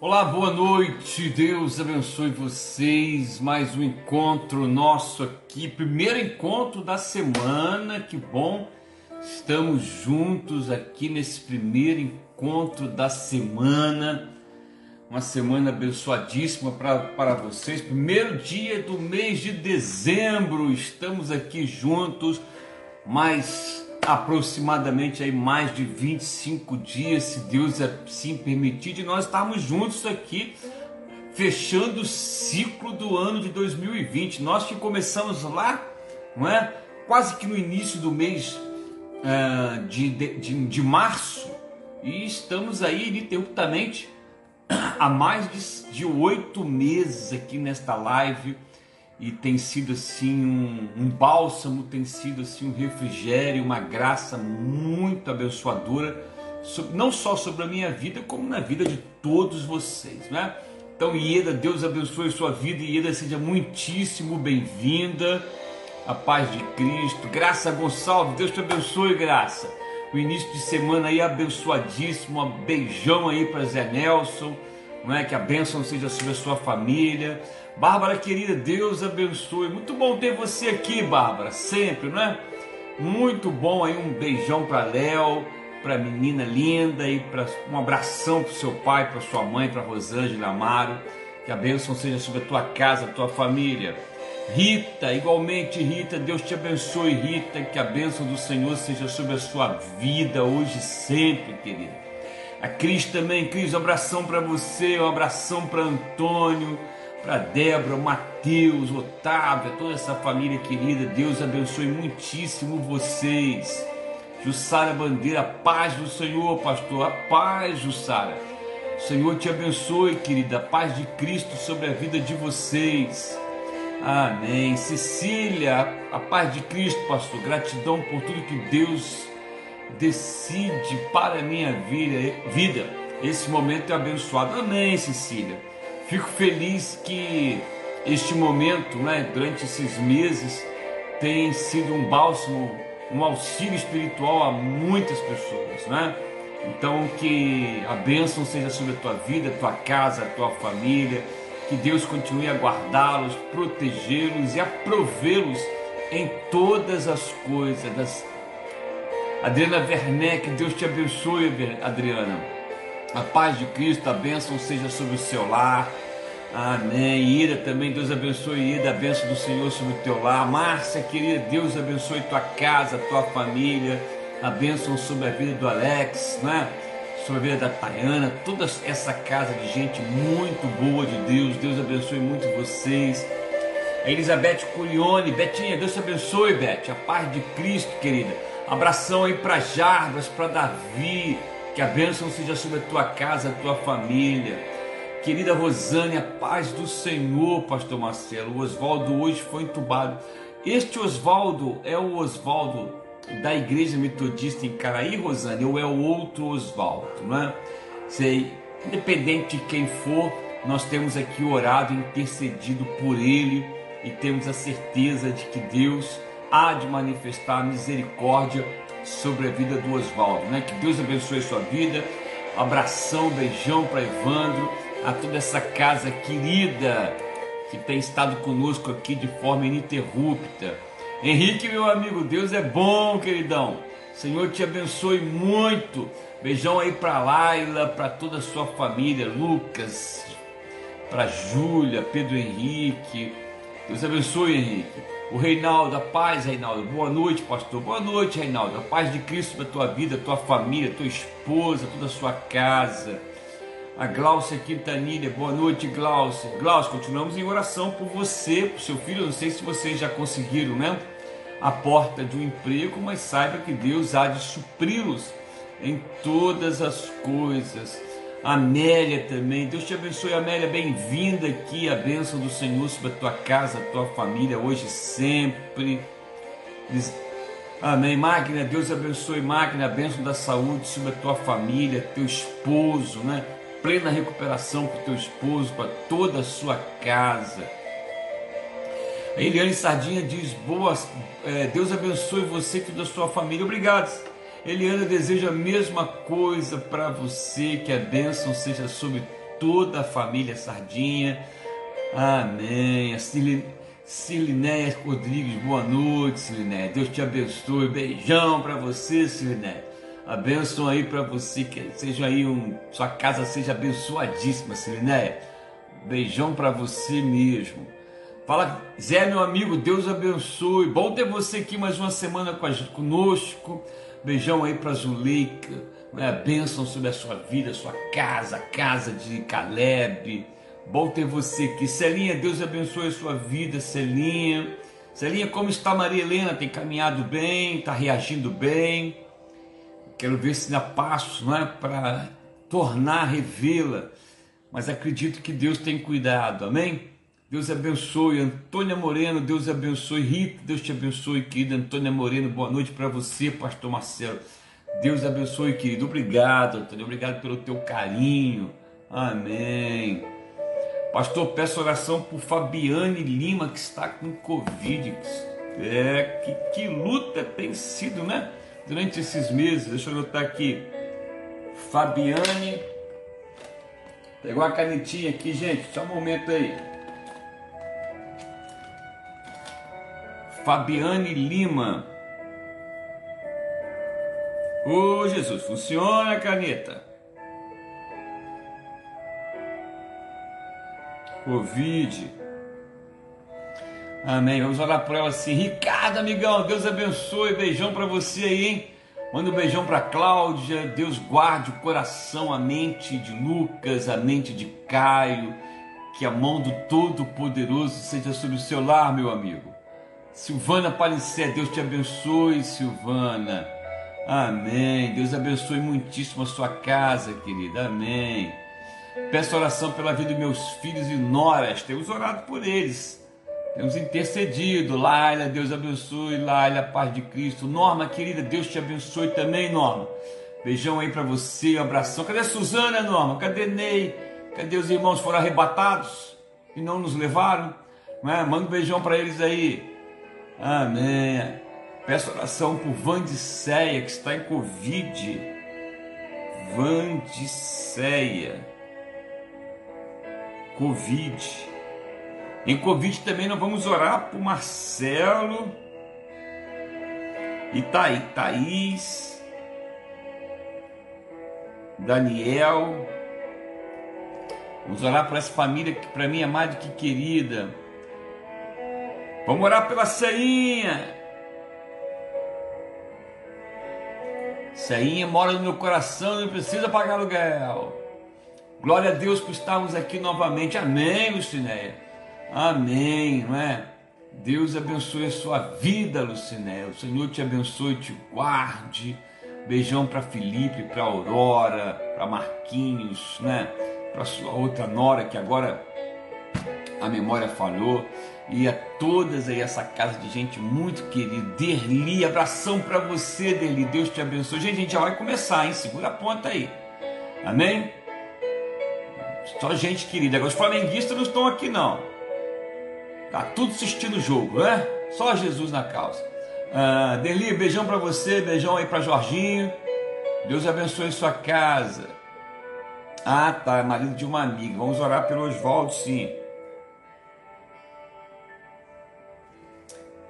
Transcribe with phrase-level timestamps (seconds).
[0.00, 3.40] Olá, boa noite, Deus abençoe vocês.
[3.40, 8.70] Mais um encontro nosso aqui, primeiro encontro da semana, que bom.
[9.20, 14.32] Estamos juntos aqui nesse primeiro encontro da semana,
[15.10, 17.80] uma semana abençoadíssima para vocês.
[17.80, 22.40] Primeiro dia do mês de dezembro, estamos aqui juntos,
[23.04, 30.06] mais aproximadamente aí mais de 25 dias, se Deus assim permitir, de nós estarmos juntos
[30.06, 30.56] aqui,
[31.34, 34.42] fechando o ciclo do ano de 2020.
[34.42, 35.86] Nós que começamos lá,
[36.34, 36.72] não é?
[37.06, 41.50] Quase que no início do mês uh, de, de, de março,
[42.02, 44.08] e estamos aí ininterruptamente
[44.98, 48.56] há mais de oito meses aqui nesta live
[49.20, 55.30] e tem sido assim um, um, bálsamo, tem sido assim um refrigério, uma graça muito
[55.30, 56.24] abençoadora,
[56.92, 60.54] não só sobre a minha vida, como na vida de todos vocês, né?
[60.96, 65.44] Então, Ieda, Deus abençoe sua vida, Ieda, seja muitíssimo bem-vinda,
[66.06, 69.68] a paz de Cristo, Graça Gonçalves, Deus te abençoe, Graça.
[70.12, 74.56] O início de semana aí abençoadíssimo, um beijão aí para Zé Nelson,
[75.04, 75.22] não é?
[75.22, 77.42] Que a bênção seja sobre a sua família.
[77.78, 79.68] Bárbara querida, Deus abençoe.
[79.68, 82.36] Muito bom ter você aqui, Bárbara, sempre, não é?
[82.98, 85.46] Muito bom aí, um beijão para Léo,
[85.80, 90.48] para menina linda e para um abração para seu pai, para sua mãe, para Rosângela
[90.48, 90.98] Amaro.
[91.46, 93.94] Que a bênção seja sobre a tua casa, a tua família.
[94.52, 99.38] Rita, igualmente Rita, Deus te abençoe, Rita, que a bênção do Senhor seja sobre a
[99.38, 101.96] sua vida hoje e sempre, querida.
[102.60, 106.76] A Cris também, Cris, um abração para você, um abração para Antônio,
[107.22, 111.06] para Débora, Mateus, Otávio, toda essa família querida.
[111.06, 113.86] Deus abençoe muitíssimo vocês.
[114.44, 118.38] Jussara Bandeira, paz do Senhor, pastor, a paz, Jussara.
[118.96, 123.38] O Senhor te abençoe, querida, a paz de Cristo sobre a vida de vocês.
[124.02, 124.76] Amém.
[124.76, 127.40] Cecília, a paz de Cristo, pastor.
[127.42, 129.26] Gratidão por tudo que Deus
[129.98, 132.86] decide para a minha vida.
[133.22, 134.60] Esse momento é abençoado.
[134.60, 135.58] Amém, Cecília.
[136.08, 137.60] Fico feliz que
[138.06, 140.66] este momento, né, durante esses meses,
[141.20, 142.74] tem sido um bálsamo,
[143.12, 146.16] um auxílio espiritual a muitas pessoas, né?
[146.64, 151.22] Então que a bênção seja sobre a tua vida, a tua casa, a tua família,
[151.68, 155.60] que Deus continue a guardá-los, protegê-los e a provê-los
[156.10, 157.92] em todas as coisas.
[157.94, 158.24] Das...
[159.42, 161.52] Adriana Werneck, Deus te abençoe,
[161.82, 162.57] Adriana.
[163.14, 165.90] A paz de Cristo, a bênção seja sobre o seu lar.
[166.54, 167.42] Amém.
[167.42, 170.46] Ida também, Deus abençoe Ida, a bênção do Senhor sobre o teu lar.
[170.46, 174.00] Márcia, querida, Deus abençoe tua casa, tua família.
[174.42, 176.68] A bênção sobre a vida do Alex, né?
[177.26, 181.56] Sobre a vida da Tayana, toda essa casa de gente muito boa de Deus.
[181.56, 183.26] Deus abençoe muito vocês.
[184.04, 186.90] A Elizabeth Culione, Betinha, Deus te abençoe, Beth.
[186.90, 188.34] A paz de Cristo, querida.
[188.66, 191.38] Abração aí para Jarbas, para Davi,
[191.78, 194.58] que a bênção seja sobre a tua casa, a tua família.
[195.22, 198.50] Querida Rosane, a paz do Senhor, Pastor Marcelo.
[198.50, 200.18] O Oswaldo hoje foi entubado.
[200.66, 202.92] Este Oswaldo é o Oswaldo
[203.44, 207.54] da Igreja Metodista em Caraí, Rosane, ou é o outro Oswaldo, não é?
[208.08, 208.52] Sei,
[208.84, 210.32] independente de quem for,
[210.66, 213.64] nós temos aqui orado intercedido por ele
[214.02, 216.18] e temos a certeza de que Deus
[216.50, 218.66] há de manifestar misericórdia
[219.08, 220.60] sobre a vida do Oswaldo, né?
[220.60, 222.04] Que Deus abençoe sua vida.
[222.56, 224.70] Abração, beijão para Evandro,
[225.04, 227.16] a toda essa casa querida
[227.70, 230.74] que tem estado conosco aqui de forma ininterrupta.
[231.22, 233.78] Henrique, meu amigo, Deus é bom, queridão.
[234.14, 236.08] Senhor te abençoe muito.
[236.42, 240.24] Beijão aí para Laila, para toda a sua família, Lucas,
[241.10, 243.32] para Júlia, Pedro Henrique.
[243.88, 245.17] Deus abençoe, Henrique.
[245.30, 246.84] O Reinaldo, a paz, Reinaldo.
[246.84, 247.82] Boa noite, pastor.
[247.82, 248.78] Boa noite, Reinaldo.
[248.78, 253.20] A paz de Cristo para tua vida, tua família, tua esposa, toda a sua casa.
[253.98, 256.50] A Glaucia Quintanilha, boa noite, Glaucia.
[256.58, 259.26] Glaucia, continuamos em oração por você, por seu filho.
[259.26, 260.98] não sei se vocês já conseguiram, né?
[261.60, 265.30] A porta de um emprego, mas saiba que Deus há de supri-los
[265.82, 268.07] em todas as coisas.
[268.42, 269.66] Amélia também.
[269.66, 270.68] Deus te abençoe, Amélia.
[270.68, 271.88] Bem-vinda aqui.
[271.88, 276.00] A bênção do Senhor sobre a tua casa, a tua família, hoje e sempre.
[277.82, 278.16] Amém.
[278.16, 279.86] Magna, Deus abençoe, Magna.
[279.86, 283.44] A bênção da saúde sobre a tua família, teu esposo, né?
[283.82, 287.68] Plena recuperação para o teu esposo, para toda a sua casa.
[289.36, 291.08] A Eliane Sardinha diz: Boas,
[291.44, 293.64] é, Deus abençoe você e toda a sua família.
[293.64, 294.27] Obrigado.
[294.66, 299.22] Eliana deseja a mesma coisa para você, que a bênção seja sobre
[299.60, 301.44] toda a família Sardinha.
[302.14, 303.16] Amém.
[304.04, 306.90] Silinéia Rodrigues, boa noite, Silinéia.
[306.90, 307.88] Deus te abençoe.
[307.88, 309.84] Beijão para você, Silinéia.
[310.26, 315.38] A bênção aí para você, que seja aí um, sua casa seja abençoadíssima, Silinéia.
[316.04, 317.86] Beijão para você mesmo.
[318.46, 320.86] Fala, Zé, meu amigo, Deus abençoe.
[320.86, 322.58] Bom ter você aqui mais uma semana
[322.94, 323.84] conosco.
[324.24, 325.74] Beijão aí para Zuleika.
[326.12, 326.32] Né?
[326.44, 330.46] Bênção sobre a sua vida, sua casa, casa de Caleb.
[330.86, 331.86] Bom ter você aqui.
[331.86, 334.76] Celinha, Deus abençoe a sua vida, Celinha.
[335.12, 336.54] Celinha, como está Maria Helena?
[336.54, 337.80] Tem caminhado bem?
[337.80, 339.16] Está reagindo bem?
[340.16, 341.66] Quero ver se dá passo não é?
[341.66, 342.30] para
[342.68, 344.10] tornar, revê-la.
[344.72, 347.17] Mas acredito que Deus tem cuidado, amém?
[347.50, 348.40] Deus abençoe.
[348.40, 350.20] Antônia Moreno, Deus abençoe.
[350.20, 351.76] Rita, Deus te abençoe, querida.
[351.76, 354.38] Antônia Moreno, boa noite para você, Pastor Marcelo.
[355.00, 356.04] Deus abençoe, querido.
[356.04, 357.06] Obrigado, Antônia.
[357.06, 358.70] Obrigado pelo teu carinho.
[359.08, 360.22] Amém.
[361.10, 365.16] Pastor, peço oração por Fabiane Lima, que está com Covid.
[365.80, 368.52] É, que, que luta tem sido, né?
[368.86, 369.86] Durante esses meses.
[369.86, 370.82] Deixa eu anotar aqui.
[371.90, 372.78] Fabiane.
[374.42, 375.86] Pegou a canetinha aqui, gente.
[375.94, 376.87] Só um momento aí.
[380.68, 382.04] Fabiane Lima.
[384.84, 387.02] Ô oh, Jesus, funciona a caneta.
[391.42, 392.30] Covid.
[394.26, 394.60] Amém.
[394.60, 395.54] Vamos orar por ela assim.
[395.54, 397.54] Ricardo, amigão, Deus abençoe.
[397.54, 398.90] Beijão para você aí, hein?
[399.32, 400.86] Manda um beijão para Cláudia.
[400.88, 405.54] Deus guarde o coração, a mente de Lucas, a mente de Caio.
[406.18, 409.77] Que a mão do Todo-Poderoso seja sobre o seu lar, meu amigo.
[410.32, 413.66] Silvana Palicé, Deus te abençoe, Silvana.
[414.26, 415.14] Amém.
[415.14, 417.86] Deus abençoe muitíssimo a sua casa, querida.
[417.86, 418.52] Amém.
[419.30, 421.82] Peço oração pela vida dos meus filhos e noras.
[421.82, 423.26] Temos orado por eles.
[423.74, 424.96] Temos intercedido.
[424.96, 426.36] Laila, Deus abençoe.
[426.36, 427.66] Laila, paz de Cristo.
[427.66, 430.06] Norma, querida, Deus te abençoe também, Norma.
[430.64, 432.24] Beijão aí para você, um abração.
[432.24, 433.38] Cadê a Suzana, Norma?
[433.38, 434.14] Cadê Ney?
[434.56, 436.36] Cadê os irmãos foram arrebatados
[436.74, 437.72] e não nos levaram?
[438.22, 438.44] Não é?
[438.44, 439.87] Manda um beijão para eles aí.
[440.60, 441.60] Amém.
[442.04, 445.40] Peço oração por Vandiceia, que está em Covid.
[446.74, 448.60] Vandiceia.
[450.76, 451.68] Covid.
[452.66, 455.70] Em Covid também nós vamos orar por Marcelo.
[457.72, 459.40] E Thaí, Thaís.
[461.98, 463.06] Daniel.
[464.86, 467.68] Vamos orar por essa família que para mim é mais do que querida.
[469.48, 471.08] Vamos orar pela Ceinha.
[474.74, 477.96] Ceinha mora no meu coração, não precisa pagar aluguel.
[478.82, 480.76] Glória a Deus por estarmos aqui novamente.
[480.76, 481.94] Amém, Lucinéia.
[482.52, 483.86] Amém, não é?
[484.32, 486.88] Deus abençoe a sua vida, Lucinéia.
[486.88, 489.16] O Senhor te abençoe, te guarde.
[489.66, 493.66] Beijão para Felipe, para Aurora, para Marquinhos, né?
[494.12, 495.82] Para sua outra nora que agora
[497.00, 498.04] a memória falhou
[498.50, 501.54] e a todas aí essa casa de gente muito querida.
[501.58, 503.84] Derli, abração para você, Derli.
[503.84, 504.60] Deus te abençoe.
[504.60, 505.72] Gente, a gente já vai começar, hein?
[505.72, 506.70] Segura a ponta aí.
[507.44, 507.92] Amém?
[509.60, 510.36] Só gente querida.
[510.36, 512.00] Agora os flamenguistas não estão aqui não.
[513.30, 514.86] Tá tudo assistindo o jogo, né?
[515.10, 516.22] Só Jesus na causa.
[516.72, 517.18] Ah,
[517.58, 519.72] beijão para você, beijão aí para Jorginho.
[520.46, 522.08] Deus abençoe sua casa.
[523.24, 524.78] Ah, tá, marido de uma amiga.
[524.78, 526.30] Vamos orar pelo Oswaldo, sim.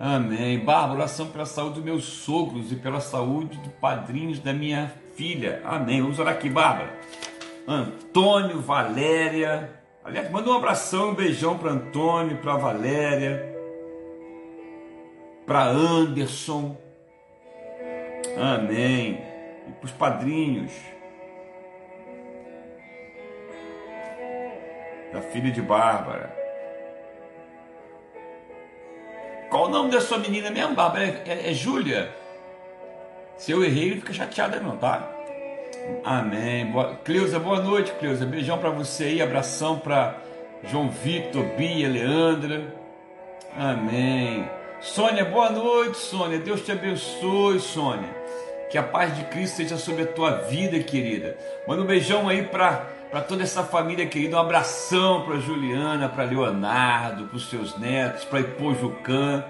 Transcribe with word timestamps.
Amém. 0.00 0.60
Bárbara, 0.60 1.00
oração 1.00 1.26
pela 1.26 1.44
saúde 1.44 1.76
dos 1.76 1.84
meus 1.84 2.04
sogros 2.04 2.70
e 2.70 2.76
pela 2.76 3.00
saúde 3.00 3.58
dos 3.58 3.72
padrinhos 3.80 4.38
da 4.38 4.52
minha 4.52 4.92
filha. 5.16 5.60
Amém. 5.64 6.00
Vamos 6.00 6.20
orar 6.20 6.34
aqui, 6.34 6.48
Bárbara. 6.48 6.96
Antônio, 7.66 8.60
Valéria. 8.60 9.70
Aliás, 10.04 10.30
manda 10.30 10.48
um 10.50 10.54
abração, 10.56 11.10
um 11.10 11.14
beijão 11.14 11.58
para 11.58 11.72
Antônio, 11.72 12.38
para 12.38 12.56
Valéria, 12.56 13.54
para 15.44 15.64
Anderson. 15.64 16.76
Amém. 18.38 19.20
E 19.68 19.72
para 19.72 19.84
os 19.84 19.92
padrinhos 19.92 20.72
da 25.12 25.20
filha 25.22 25.50
de 25.50 25.60
Bárbara. 25.60 26.37
Qual 29.58 29.66
o 29.66 29.72
nome 29.72 29.90
da 29.90 30.00
sua 30.00 30.18
menina 30.18 30.52
mesmo, 30.52 30.72
Bárbara? 30.72 31.02
É, 31.04 31.22
é, 31.26 31.50
é 31.50 31.52
Júlia? 31.52 32.14
Se 33.36 33.50
eu 33.50 33.64
errei, 33.64 33.90
não 33.90 33.96
fica 33.96 34.12
chateada 34.12 34.60
não, 34.60 34.76
tá? 34.76 35.10
Amém. 36.04 36.66
Boa... 36.66 36.94
Cleusa, 37.04 37.40
boa 37.40 37.60
noite, 37.60 37.90
Cleusa. 37.98 38.24
Beijão 38.24 38.56
para 38.58 38.70
você 38.70 39.02
aí, 39.06 39.20
abração 39.20 39.76
para 39.76 40.16
João 40.62 40.88
Vitor, 40.88 41.42
Bia, 41.56 41.88
Leandra. 41.88 42.72
Amém. 43.56 44.48
Sônia, 44.80 45.24
boa 45.24 45.50
noite, 45.50 45.96
Sônia. 45.96 46.38
Deus 46.38 46.64
te 46.64 46.70
abençoe, 46.70 47.58
Sônia. 47.58 48.10
Que 48.70 48.78
a 48.78 48.82
paz 48.84 49.16
de 49.16 49.24
Cristo 49.24 49.56
seja 49.56 49.76
sobre 49.76 50.04
a 50.04 50.06
tua 50.06 50.30
vida, 50.42 50.78
querida. 50.78 51.36
Manda 51.66 51.82
um 51.82 51.86
beijão 51.86 52.28
aí 52.28 52.44
para 52.44 52.86
para 53.10 53.22
toda 53.22 53.42
essa 53.42 53.64
família 53.64 54.06
querida, 54.06 54.36
um 54.36 54.40
abração 54.40 55.24
para 55.24 55.38
Juliana, 55.38 56.08
para 56.08 56.24
Leonardo, 56.24 57.26
para 57.26 57.36
os 57.36 57.48
seus 57.48 57.78
netos, 57.78 58.24
para 58.24 58.40
Ipojucan. 58.40 59.44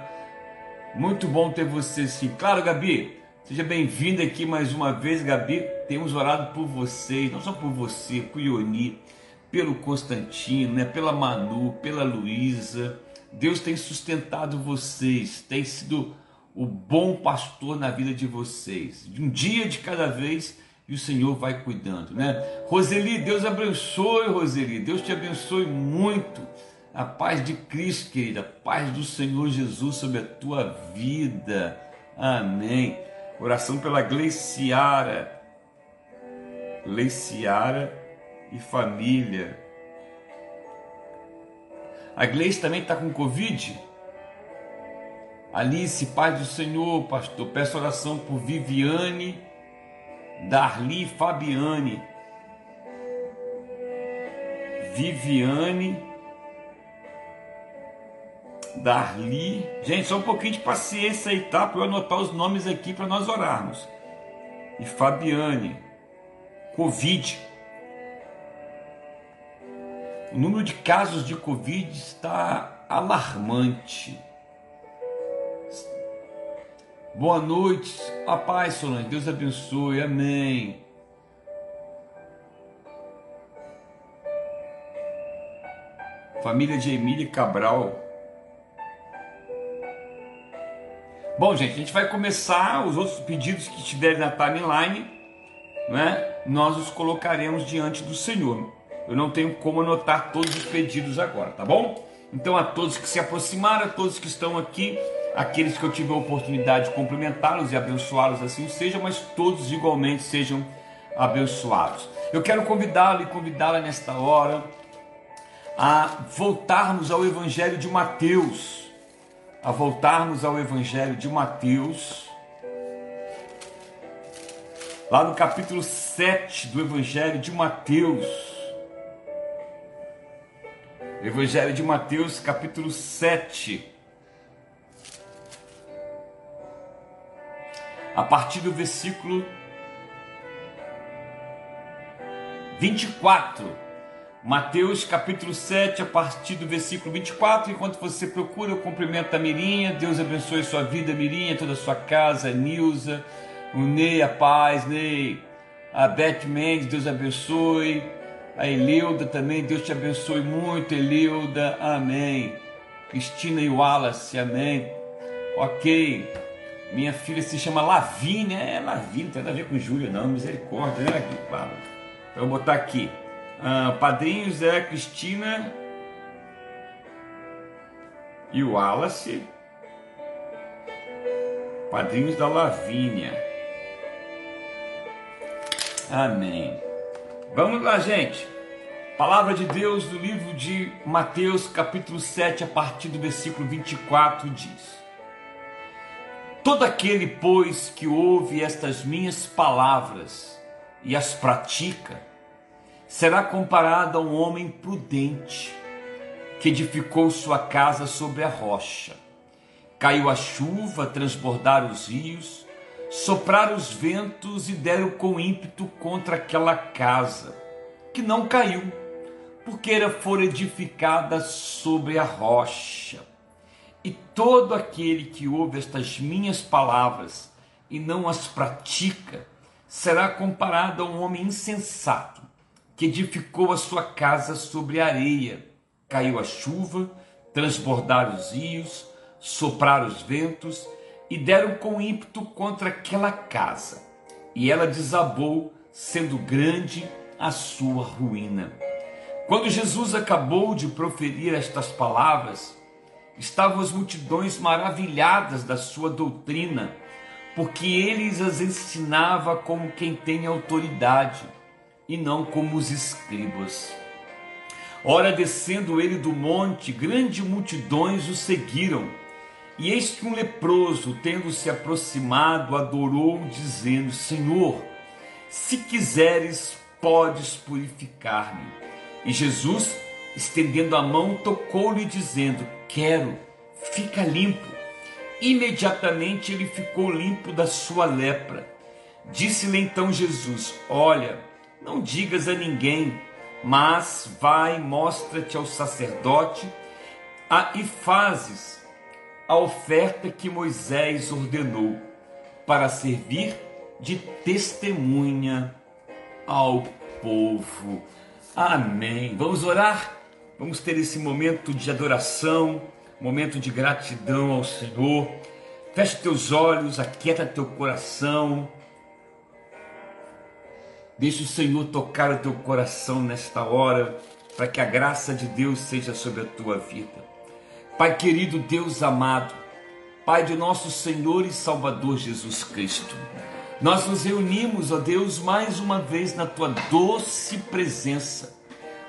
Muito 0.95 1.27
bom 1.27 1.51
ter 1.51 1.65
você 1.65 2.07
sim. 2.07 2.29
Claro, 2.39 2.63
Gabi, 2.63 3.19
seja 3.45 3.65
bem-vinda 3.65 4.23
aqui 4.23 4.47
mais 4.47 4.73
uma 4.73 4.93
vez, 4.93 5.23
Gabi. 5.23 5.65
Temos 5.89 6.15
orado 6.15 6.53
por 6.53 6.67
vocês, 6.67 7.33
não 7.33 7.41
só 7.41 7.53
por 7.53 7.71
você, 7.71 8.21
por 8.21 8.41
Ioni, 8.41 9.01
pelo 9.51 9.75
Constantino, 9.77 10.75
né? 10.75 10.85
pela 10.85 11.13
Manu, 11.13 11.73
pela 11.83 12.05
Luísa. 12.05 13.01
Deus 13.33 13.59
tem 13.59 13.77
sustentado 13.77 14.57
vocês, 14.57 15.43
tem 15.43 15.65
sido 15.65 16.15
o 16.55 16.65
bom 16.65 17.17
pastor 17.17 17.77
na 17.77 17.91
vida 17.91 18.15
de 18.15 18.27
vocês. 18.27 19.05
De 19.07 19.21
um 19.21 19.29
dia 19.29 19.69
de 19.69 19.79
cada 19.79 20.07
vez 20.07 20.57
e 20.89 20.95
o 20.95 20.99
Senhor 20.99 21.35
vai 21.35 21.63
cuidando, 21.63 22.15
né? 22.15 22.43
Roseli, 22.67 23.19
Deus 23.19 23.45
abençoe, 23.45 24.29
Roseli. 24.29 24.79
Deus 24.79 25.03
te 25.03 25.13
abençoe 25.13 25.67
muito. 25.67 26.41
A 26.95 27.05
paz 27.05 27.45
de 27.45 27.53
Cristo, 27.53 28.11
querida, 28.11 28.41
a 28.41 28.43
paz 28.43 28.91
do 28.93 29.05
Senhor 29.05 29.49
Jesus 29.51 29.97
sobre 29.97 30.19
a 30.19 30.25
tua 30.25 30.75
vida. 30.95 31.79
Amém. 32.17 32.99
Oração 33.39 33.79
pela 33.79 34.01
Gleiciara. 34.01 35.41
Gleiciara 36.85 37.93
e 38.51 38.59
família. 38.59 39.59
A 42.17 42.27
Gleice 42.27 42.61
também 42.61 42.81
está 42.81 42.97
com 42.97 43.13
Covid? 43.13 43.79
Alice, 45.53 46.05
paz 46.07 46.39
do 46.39 46.45
Senhor, 46.45 47.05
pastor. 47.05 47.47
Peço 47.49 47.79
oração 47.79 48.19
por 48.19 48.39
Viviane, 48.39 49.39
Darli 50.43 51.07
Fabiane. 51.07 52.03
Viviane, 54.95 56.03
Darli. 58.77 59.65
Gente, 59.83 60.09
só 60.09 60.17
um 60.19 60.23
pouquinho 60.23 60.55
de 60.55 60.61
paciência 60.61 61.31
aí, 61.31 61.43
tá? 61.43 61.67
Para 61.67 61.81
eu 61.81 61.85
anotar 61.85 62.19
os 62.19 62.33
nomes 62.33 62.67
aqui 62.67 62.93
para 62.93 63.07
nós 63.07 63.29
orarmos. 63.29 63.89
E 64.79 64.85
Fabiane, 64.85 65.77
Covid. 66.75 67.39
O 70.33 70.39
número 70.39 70.63
de 70.63 70.75
casos 70.75 71.27
de 71.27 71.35
Covid 71.37 71.91
está 71.91 72.85
alarmante. 72.89 74.21
Boa 77.19 77.41
noite, 77.41 78.01
a 78.29 78.37
paz, 78.37 78.75
Solange. 78.75 79.09
Deus 79.09 79.27
abençoe, 79.27 80.01
amém. 80.01 80.79
Família 86.45 86.79
de 86.79 86.95
Emília 86.95 87.27
Cabral. 87.27 87.93
Bom, 91.37 91.57
gente, 91.57 91.73
a 91.73 91.77
gente 91.77 91.93
vai 91.93 92.09
começar 92.09 92.87
os 92.87 92.97
outros 92.97 93.19
pedidos 93.19 93.67
que 93.67 93.79
estiverem 93.79 94.19
na 94.19 94.31
timeline, 94.31 95.11
né? 95.89 96.37
Nós 96.47 96.77
os 96.77 96.89
colocaremos 96.89 97.67
diante 97.67 98.05
do 98.05 98.15
Senhor. 98.15 98.73
Eu 99.09 99.17
não 99.17 99.29
tenho 99.29 99.57
como 99.57 99.81
anotar 99.81 100.31
todos 100.31 100.55
os 100.55 100.67
pedidos 100.67 101.19
agora, 101.19 101.51
tá 101.51 101.65
bom? 101.65 102.07
Então, 102.33 102.57
a 102.57 102.63
todos 102.63 102.97
que 102.97 103.09
se 103.09 103.19
aproximaram, 103.19 103.87
a 103.87 103.89
todos 103.89 104.21
que 104.21 104.29
estão 104.29 104.57
aqui, 104.57 104.97
aqueles 105.35 105.79
que 105.79 105.85
eu 105.85 105.93
tive 105.93 106.13
a 106.13 106.17
oportunidade 106.17 106.89
de 106.89 106.95
cumprimentá-los 106.95 107.73
e 107.73 107.77
abençoá-los, 107.77 108.43
assim 108.43 108.69
seja, 108.69 108.99
mas 108.99 109.19
todos 109.37 109.73
igualmente 109.73 110.23
sejam 110.23 110.65
abençoados. 111.17 112.09
Eu 112.33 112.43
quero 112.43 112.65
convidá-lo 112.65 113.23
e 113.23 113.27
convidá-la 113.27 113.81
nesta 113.81 114.13
hora 114.13 114.65
a 115.77 116.25
voltarmos 116.37 117.11
ao 117.11 117.25
Evangelho 117.25 117.79
de 117.79 117.89
Mateus, 117.89 118.91
a 119.63 119.71
voltarmos 119.71 120.45
ao 120.45 120.59
Evangelho 120.59 121.17
de 121.17 121.29
Mateus, 121.29 122.29
lá 125.11 125.25
no 125.25 125.35
capítulo 125.35 125.83
7 125.83 126.69
do 126.69 126.81
Evangelho 126.81 127.39
de 127.39 127.51
Mateus. 127.53 128.27
Evangelho 131.23 131.73
de 131.73 131.83
Mateus, 131.83 132.39
capítulo 132.39 132.91
7. 132.91 133.98
A 138.19 138.25
partir 138.25 138.59
do 138.59 138.73
versículo 138.73 139.47
24. 142.81 143.65
Mateus 144.43 145.05
capítulo 145.05 145.55
7, 145.55 146.03
a 146.03 146.05
partir 146.05 146.57
do 146.57 146.67
versículo 146.67 147.13
24. 147.13 147.71
Enquanto 147.71 148.01
você 148.01 148.27
procura, 148.27 148.73
eu 148.73 148.79
cumprimento 148.79 149.33
a 149.37 149.39
Mirinha. 149.39 149.93
Deus 149.93 150.19
abençoe 150.19 150.65
sua 150.65 150.83
vida, 150.83 151.13
Mirinha, 151.13 151.57
toda 151.57 151.75
a 151.75 151.77
sua 151.77 151.95
casa, 151.95 152.51
Nilza, 152.51 153.25
o 153.73 153.79
Ney, 153.79 154.21
a 154.21 154.29
paz, 154.29 154.85
Ney, 154.85 155.41
a 155.95 156.09
Beth 156.09 156.45
Mendes, 156.45 156.87
Deus 156.87 157.07
abençoe 157.07 158.03
a 158.57 158.67
Eleuda 158.67 159.27
também, 159.27 159.63
Deus 159.63 159.83
te 159.83 159.93
abençoe 159.93 160.41
muito, 160.41 160.93
Eleuda, 160.93 161.79
amém. 161.81 162.57
Cristina 163.11 163.61
e 163.61 163.69
Wallace, 163.69 164.37
amém. 164.37 164.91
Ok, 165.57 166.48
minha 166.93 167.13
filha 167.13 167.43
se 167.43 167.59
chama 167.59 167.83
Lavínia, 167.83 168.59
é 168.59 168.81
Lavínia, 168.81 169.27
não 169.27 169.33
tem 169.33 169.43
nada 169.43 169.55
a 169.55 169.57
ver 169.57 169.69
com 169.69 169.79
Júlia, 169.79 170.11
não, 170.11 170.27
misericórdia, 170.27 171.05
né? 171.05 171.29
Então, 171.47 171.71
eu 172.35 172.49
vou 172.49 172.59
botar 172.59 172.75
aqui. 172.75 173.11
Ah, 173.61 173.97
padrinhos 173.99 174.63
é 174.63 174.81
Cristina 174.81 175.73
e 178.53 178.63
Wallace, 178.63 179.43
padrinhos 181.91 182.37
da 182.37 182.49
Lavínia. 182.49 183.33
Amém. 186.11 186.81
Vamos 187.55 187.83
lá, 187.83 187.99
gente. 187.99 188.47
Palavra 189.19 189.53
de 189.53 189.65
Deus 189.65 190.05
do 190.05 190.17
livro 190.17 190.55
de 190.55 190.93
Mateus, 191.05 191.67
capítulo 191.67 192.21
7, 192.21 192.63
a 192.63 192.67
partir 192.67 193.09
do 193.09 193.19
versículo 193.19 193.69
24, 193.69 194.49
diz: 194.51 194.97
Todo 196.63 196.85
aquele, 196.85 197.27
pois, 197.27 197.93
que 197.95 198.07
ouve 198.07 198.63
estas 198.63 199.05
minhas 199.05 199.47
palavras 199.47 200.59
e 201.03 201.17
as 201.17 201.33
pratica, 201.33 202.21
será 203.07 203.43
comparado 203.43 204.19
a 204.19 204.21
um 204.21 204.35
homem 204.35 204.69
prudente 204.69 205.73
que 206.61 206.69
edificou 206.69 207.31
sua 207.31 207.59
casa 207.59 208.07
sobre 208.07 208.43
a 208.43 208.49
rocha. 208.49 209.17
Caiu 209.99 210.29
a 210.29 210.37
chuva, 210.37 211.07
transbordaram 211.07 211.91
os 211.91 212.09
rios, 212.09 212.67
sopraram 213.11 213.77
os 213.77 213.93
ventos 213.93 214.69
e 214.69 214.73
deram 214.73 215.11
com 215.11 215.41
ímpeto 215.41 215.87
contra 215.99 216.37
aquela 216.37 216.77
casa, 216.77 217.55
que 218.13 218.21
não 218.21 218.47
caiu, 218.47 218.93
porque 219.65 219.91
era 219.93 220.11
fora 220.11 220.45
edificada 220.45 221.41
sobre 221.41 222.19
a 222.19 222.25
rocha. 222.25 223.28
E 224.05 224.13
todo 224.13 224.75
aquele 224.75 225.27
que 225.27 225.49
ouve 225.49 225.79
estas 225.79 226.21
minhas 226.21 226.61
palavras 226.61 227.51
e 227.91 227.99
não 227.99 228.29
as 228.29 228.47
pratica, 228.47 229.47
será 229.89 230.29
comparado 230.29 231.03
a 231.03 231.07
um 231.07 231.21
homem 231.23 231.43
insensato, 231.43 232.43
que 232.97 233.07
edificou 233.07 233.73
a 233.73 233.77
sua 233.77 234.03
casa 234.03 234.55
sobre 234.55 235.01
areia. 235.01 235.67
Caiu 236.09 236.39
a 236.39 236.45
chuva, 236.45 237.11
transbordaram 237.53 238.37
os 238.37 238.53
rios, 238.53 239.07
sopraram 239.41 240.07
os 240.07 240.23
ventos 240.23 240.87
e 241.31 241.39
deram 241.39 241.77
com 241.77 242.01
ímpeto 242.01 242.43
contra 242.43 242.89
aquela 242.89 243.33
casa, 243.33 244.03
e 244.55 244.71
ela 244.71 244.87
desabou, 244.87 245.73
sendo 245.93 246.39
grande 246.39 247.09
a 247.39 247.51
sua 247.51 248.05
ruína. 248.05 248.73
Quando 249.47 249.71
Jesus 249.71 250.15
acabou 250.15 250.75
de 250.75 250.89
proferir 250.89 251.55
estas 251.55 251.89
palavras, 251.89 252.77
estavam 253.39 253.81
as 253.81 253.93
multidões 253.93 254.59
maravilhadas 254.59 255.65
da 255.65 255.77
sua 255.77 256.11
doutrina, 256.11 256.95
porque 257.55 257.87
ele 257.87 258.29
as 258.29 258.61
ensinava 258.61 259.57
como 259.57 259.93
quem 259.93 260.15
tem 260.15 260.47
autoridade 260.47 261.43
e 262.09 262.17
não 262.17 262.45
como 262.45 262.77
os 262.77 262.91
escribas. 262.91 263.93
Ora, 265.05 265.33
descendo 265.33 266.01
ele 266.01 266.19
do 266.19 266.33
monte, 266.33 266.93
grandes 266.93 267.45
multidões 267.45 268.29
o 268.29 268.35
seguiram 268.35 269.09
e 269.79 269.93
eis 269.93 270.11
que 270.11 270.27
um 270.27 270.35
leproso, 270.35 271.17
tendo 271.23 271.53
se 271.53 271.71
aproximado, 271.71 272.77
adorou, 272.77 273.41
dizendo: 273.49 274.11
Senhor, 274.11 274.83
se 275.49 275.77
quiseres, 275.77 276.77
podes 277.01 277.55
purificar-me. 277.55 278.67
E 279.25 279.33
Jesus, 279.33 279.95
estendendo 280.35 280.97
a 280.97 281.03
mão, 281.03 281.37
tocou-lhe, 281.37 282.05
dizendo: 282.05 282.67
Quero, 282.89 283.39
fica 283.93 284.23
limpo. 284.23 284.67
Imediatamente 285.41 286.53
ele 286.53 286.67
ficou 286.67 287.11
limpo 287.11 287.53
da 287.53 287.67
sua 287.67 288.07
lepra. 288.07 288.67
Disse-lhe 289.31 289.79
então 289.79 290.13
Jesus: 290.13 290.75
Olha, 290.89 291.39
não 291.83 292.01
digas 292.01 292.49
a 292.49 292.55
ninguém, 292.55 293.21
mas 293.63 294.29
vai, 294.41 294.81
mostra-te 294.81 295.57
ao 295.57 295.67
sacerdote 295.67 296.67
e 297.75 297.85
fazes 297.85 298.83
a 299.47 299.57
oferta 299.57 300.31
que 300.31 300.51
Moisés 300.51 301.33
ordenou 301.33 301.99
para 302.67 302.89
servir 302.89 303.57
de 304.01 304.17
testemunha 304.17 305.75
ao 306.47 306.83
povo. 307.23 308.03
Amém. 308.55 309.35
Vamos 309.37 309.65
orar? 309.65 310.18
Vamos 310.59 310.81
ter 310.81 310.99
esse 310.99 311.21
momento 311.21 311.73
de 311.73 311.89
adoração, 311.89 312.83
momento 313.21 313.61
de 313.61 313.71
gratidão 313.71 314.51
ao 314.51 314.65
Senhor. 314.65 315.31
Feche 315.95 316.17
teus 316.17 316.51
olhos, 316.51 316.99
aquieta 316.99 317.47
teu 317.47 317.65
coração. 317.65 318.69
Deixe 321.17 321.45
o 321.45 321.47
Senhor 321.47 321.85
tocar 321.87 322.33
o 322.33 322.39
teu 322.39 322.53
coração 322.53 323.23
nesta 323.23 323.63
hora, 323.63 324.19
para 324.57 324.67
que 324.67 324.81
a 324.81 324.85
graça 324.85 325.33
de 325.33 325.47
Deus 325.47 325.79
seja 325.79 326.13
sobre 326.13 326.43
a 326.43 326.47
tua 326.47 326.79
vida. 326.79 327.25
Pai 327.97 328.17
querido, 328.17 328.59
Deus 328.59 329.01
amado, 329.03 329.55
Pai 330.27 330.45
de 330.45 330.57
nosso 330.57 330.91
Senhor 330.91 331.47
e 331.47 331.53
Salvador 331.53 332.19
Jesus 332.19 332.63
Cristo, 332.63 333.17
nós 333.81 334.07
nos 334.07 334.25
reunimos, 334.25 334.91
ó 334.93 334.99
Deus, 334.99 335.39
mais 335.39 335.81
uma 335.81 336.01
vez 336.01 336.35
na 336.35 336.45
tua 336.45 336.69
doce 336.91 337.57
presença, 337.57 338.58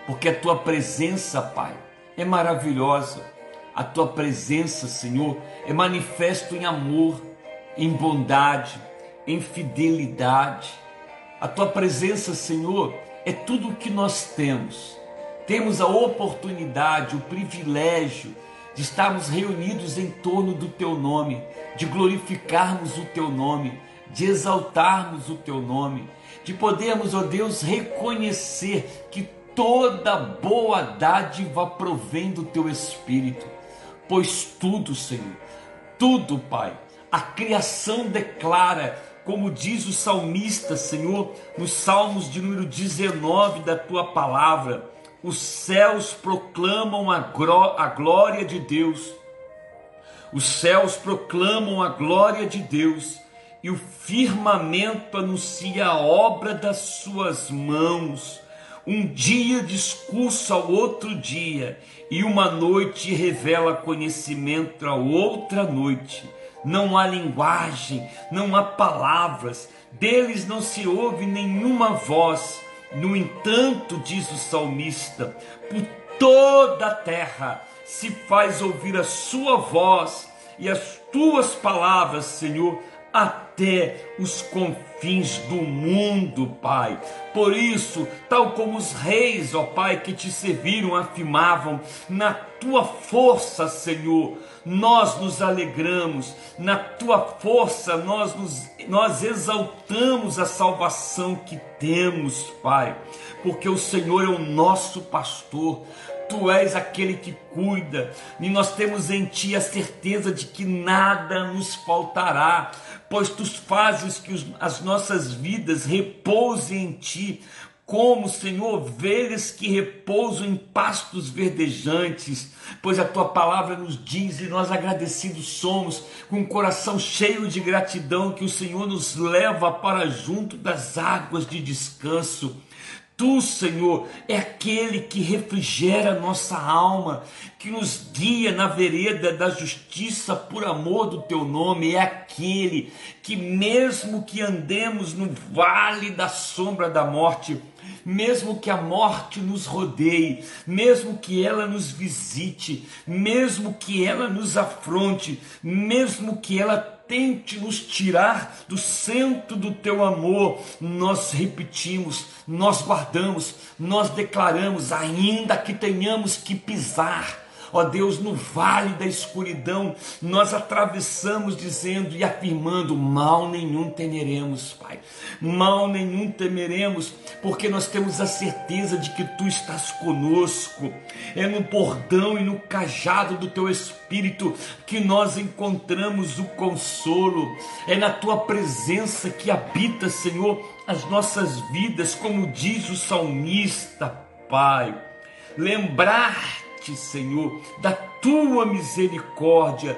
porque 0.09 0.29
a 0.29 0.35
tua 0.35 0.55
presença, 0.55 1.39
Pai, 1.39 1.77
é 2.17 2.25
maravilhosa. 2.25 3.23
A 3.75 3.83
tua 3.83 4.07
presença, 4.07 4.87
Senhor, 4.87 5.37
é 5.67 5.71
manifesto 5.71 6.55
em 6.55 6.65
amor, 6.65 7.21
em 7.77 7.89
bondade, 7.91 8.81
em 9.27 9.39
fidelidade 9.39 10.69
a 11.39 11.47
tua 11.47 11.67
presença, 11.67 12.35
Senhor, 12.35 12.93
é 13.25 13.31
tudo 13.31 13.69
o 13.69 13.75
que 13.75 13.89
nós 13.89 14.33
temos. 14.35 14.99
Temos 15.47 15.79
a 15.79 15.87
oportunidade, 15.87 17.15
o 17.15 17.21
privilégio 17.21 18.35
de 18.75 18.81
estarmos 18.81 19.29
reunidos 19.29 19.97
em 19.97 20.11
torno 20.11 20.53
do 20.53 20.67
teu 20.67 20.95
nome, 20.95 21.41
de 21.77 21.85
glorificarmos 21.85 22.97
o 22.97 23.05
teu 23.05 23.29
nome, 23.29 23.79
de 24.07 24.25
exaltarmos 24.25 25.29
o 25.29 25.35
teu 25.35 25.61
nome, 25.61 26.09
de 26.43 26.53
podermos, 26.53 27.13
ó 27.13 27.23
Deus, 27.23 27.61
reconhecer 27.61 29.07
que 29.09 29.29
toda 29.55 30.15
boa 30.15 30.81
dádiva 30.81 31.67
provém 31.67 32.31
do 32.31 32.43
teu 32.43 32.69
espírito. 32.69 33.45
Pois 34.07 34.45
tudo, 34.59 34.95
Senhor, 34.95 35.37
tudo, 35.97 36.39
Pai, 36.39 36.77
a 37.11 37.19
criação 37.21 38.07
declara 38.07 38.97
como 39.29 39.51
diz 39.51 39.85
o 39.85 39.93
salmista, 39.93 40.75
Senhor, 40.75 41.35
nos 41.55 41.71
Salmos 41.71 42.31
de 42.31 42.41
número 42.41 42.65
19 42.65 43.59
da 43.59 43.77
tua 43.77 44.11
palavra, 44.11 44.89
os 45.21 45.37
céus 45.37 46.13
proclamam 46.13 47.11
a, 47.11 47.19
glória 47.19 48.43
de 48.43 48.59
Deus, 48.59 49.13
os 50.33 50.45
céus 50.45 50.95
proclamam 50.95 51.83
a 51.83 51.89
glória 51.89 52.47
de 52.47 52.57
Deus, 52.57 53.19
e 53.61 53.69
o 53.69 53.75
firmamento 53.75 55.15
anuncia 55.15 55.85
a 55.85 55.99
obra 55.99 56.55
das 56.55 56.77
suas 56.77 57.51
mãos. 57.51 58.41
Um 58.89 59.05
dia 59.05 59.61
discurso 59.61 60.51
ao 60.51 60.71
outro 60.71 61.13
dia, 61.13 61.79
e 62.09 62.23
uma 62.23 62.49
noite 62.49 63.13
revela 63.13 63.75
conhecimento 63.75 64.87
a 64.87 64.95
outra 64.95 65.61
noite 65.61 66.27
não 66.63 66.97
há 66.97 67.05
linguagem, 67.05 68.09
não 68.31 68.55
há 68.55 68.63
palavras, 68.63 69.69
deles 69.91 70.47
não 70.47 70.59
se 70.59 70.87
ouve 70.87 71.27
nenhuma 71.27 71.91
voz. 71.91 72.59
No 72.95 73.15
entanto, 73.15 74.01
diz 74.03 74.31
o 74.31 74.37
salmista, 74.37 75.37
por 75.69 75.85
toda 76.17 76.87
a 76.87 76.95
terra 76.95 77.63
se 77.85 78.09
faz 78.09 78.59
ouvir 78.59 78.97
a 78.97 79.03
sua 79.03 79.57
voz 79.57 80.27
e 80.57 80.67
as 80.67 80.99
tuas 81.11 81.53
palavras, 81.53 82.25
Senhor, 82.25 82.81
até 83.13 84.13
os 84.19 84.41
confins 84.41 85.37
do 85.49 85.55
mundo, 85.55 86.57
Pai. 86.61 86.99
Por 87.33 87.55
isso, 87.55 88.07
tal 88.27 88.51
como 88.51 88.77
os 88.77 88.93
reis, 88.93 89.53
ó 89.53 89.63
Pai, 89.63 90.01
que 90.01 90.13
te 90.13 90.31
serviram 90.31 90.95
afirmavam, 90.95 91.79
na 92.07 92.33
tua 92.33 92.83
força, 92.83 93.67
Senhor, 93.67 94.37
nós 94.65 95.19
nos 95.19 95.41
alegramos, 95.41 96.35
na 96.57 96.75
tua 96.75 97.21
força 97.21 97.97
nós, 97.97 98.35
nos, 98.35 98.69
nós 98.87 99.23
exaltamos 99.23 100.37
a 100.37 100.45
salvação 100.45 101.35
que 101.35 101.57
temos, 101.79 102.43
Pai, 102.61 102.95
porque 103.41 103.69
o 103.69 103.77
Senhor 103.77 104.23
é 104.23 104.27
o 104.27 104.39
nosso 104.39 105.01
pastor, 105.01 105.83
Tu 106.29 106.51
és 106.51 106.75
aquele 106.75 107.15
que 107.15 107.35
cuida, 107.51 108.13
e 108.39 108.49
nós 108.49 108.75
temos 108.75 109.09
em 109.09 109.25
Ti 109.25 109.55
a 109.55 109.61
certeza 109.61 110.31
de 110.31 110.45
que 110.45 110.63
nada 110.63 111.45
nos 111.45 111.73
faltará, 111.73 112.69
pois 113.09 113.29
Tu 113.29 113.45
fazes 113.45 114.19
que 114.19 114.33
os, 114.33 114.45
as 114.59 114.81
nossas 114.81 115.33
vidas 115.33 115.85
repousem 115.85 116.85
em 116.85 116.91
Ti, 116.93 117.41
como, 117.89 118.29
Senhor, 118.29 118.75
ovelhas 118.75 119.49
que 119.49 119.67
repousam 119.67 120.45
em 120.45 120.55
pastos 120.55 121.27
verdejantes, 121.27 122.51
pois 122.83 122.99
a 122.99 123.03
tua 123.03 123.29
palavra 123.29 123.75
nos 123.75 123.99
diz 124.05 124.39
e 124.39 124.43
nós 124.43 124.71
agradecidos 124.71 125.47
somos, 125.47 126.03
com 126.29 126.39
o 126.39 126.47
coração 126.47 126.99
cheio 126.99 127.47
de 127.47 127.59
gratidão, 127.59 128.31
que 128.31 128.45
o 128.45 128.49
Senhor 128.49 128.85
nos 128.87 129.15
leva 129.15 129.71
para 129.71 130.07
junto 130.07 130.55
das 130.55 130.99
águas 130.99 131.47
de 131.47 131.59
descanso. 131.59 132.55
Tu, 133.19 133.41
Senhor, 133.41 134.07
é 134.29 134.37
aquele 134.37 135.01
que 135.01 135.19
refrigera 135.19 136.17
nossa 136.17 136.57
alma, 136.57 137.21
que 137.59 137.69
nos 137.69 138.07
guia 138.13 138.53
na 138.53 138.67
vereda 138.67 139.33
da 139.33 139.49
justiça 139.49 140.37
por 140.37 140.63
amor 140.63 141.07
do 141.07 141.21
teu 141.23 141.43
nome, 141.43 141.95
é 141.95 141.99
aquele 141.99 142.93
que, 143.21 143.35
mesmo 143.35 144.23
que 144.23 144.41
andemos 144.41 145.13
no 145.13 145.29
vale 145.51 146.11
da 146.11 146.29
sombra 146.29 146.89
da 146.89 147.03
morte, 147.03 147.61
mesmo 148.05 148.57
que 148.57 148.69
a 148.69 148.77
morte 148.77 149.41
nos 149.41 149.65
rodeie, 149.65 150.45
mesmo 150.65 151.17
que 151.17 151.45
ela 151.45 151.67
nos 151.67 151.91
visite, 151.91 152.87
mesmo 153.05 153.73
que 153.73 154.05
ela 154.05 154.29
nos 154.29 154.55
afronte, 154.55 155.41
mesmo 155.61 156.37
que 156.37 156.57
ela 156.57 156.98
tente 157.09 157.59
nos 157.59 157.79
tirar 157.79 158.63
do 158.67 158.77
centro 158.77 159.57
do 159.57 159.73
teu 159.73 160.05
amor, 160.05 160.61
nós 160.79 161.31
repetimos, 161.31 162.27
nós 162.47 162.83
guardamos, 162.83 163.55
nós 163.79 164.11
declaramos, 164.11 164.91
ainda 164.93 165.57
que 165.57 165.73
tenhamos 165.73 166.37
que 166.37 166.53
pisar 166.53 167.48
Ó 167.71 167.83
Deus, 167.83 168.19
no 168.19 168.33
vale 168.33 168.93
da 168.93 169.05
escuridão, 169.05 169.95
nós 170.21 170.53
atravessamos 170.53 171.55
dizendo 171.55 172.15
e 172.15 172.23
afirmando: 172.23 172.95
mal 172.95 173.49
nenhum 173.49 173.89
temeremos, 173.89 174.73
Pai. 174.73 174.99
Mal 175.39 175.87
nenhum 175.87 176.31
temeremos, 176.31 177.13
porque 177.41 177.69
nós 177.69 177.87
temos 177.87 178.19
a 178.19 178.25
certeza 178.25 178.97
de 178.97 179.11
que 179.11 179.23
tu 179.37 179.47
estás 179.47 179.91
conosco. 179.91 180.91
É 181.35 181.47
no 181.47 181.61
bordão 181.61 182.37
e 182.37 182.43
no 182.43 182.59
cajado 182.59 183.37
do 183.37 183.49
teu 183.49 183.69
espírito 183.69 184.55
que 184.85 184.99
nós 184.99 185.37
encontramos 185.37 186.39
o 186.39 186.43
consolo. 186.43 187.55
É 187.87 187.95
na 187.95 188.09
tua 188.09 188.37
presença 188.37 189.29
que 189.29 189.51
habita, 189.51 190.09
Senhor, 190.09 190.67
as 190.87 191.05
nossas 191.09 191.59
vidas, 191.71 192.15
como 192.15 192.47
diz 192.47 192.89
o 192.89 192.95
salmista, 192.95 194.09
Pai. 194.49 194.95
Lembrar 195.57 196.35
Senhor, 196.95 197.61
da 197.79 197.91
tua 197.91 198.65
misericórdia, 198.65 199.97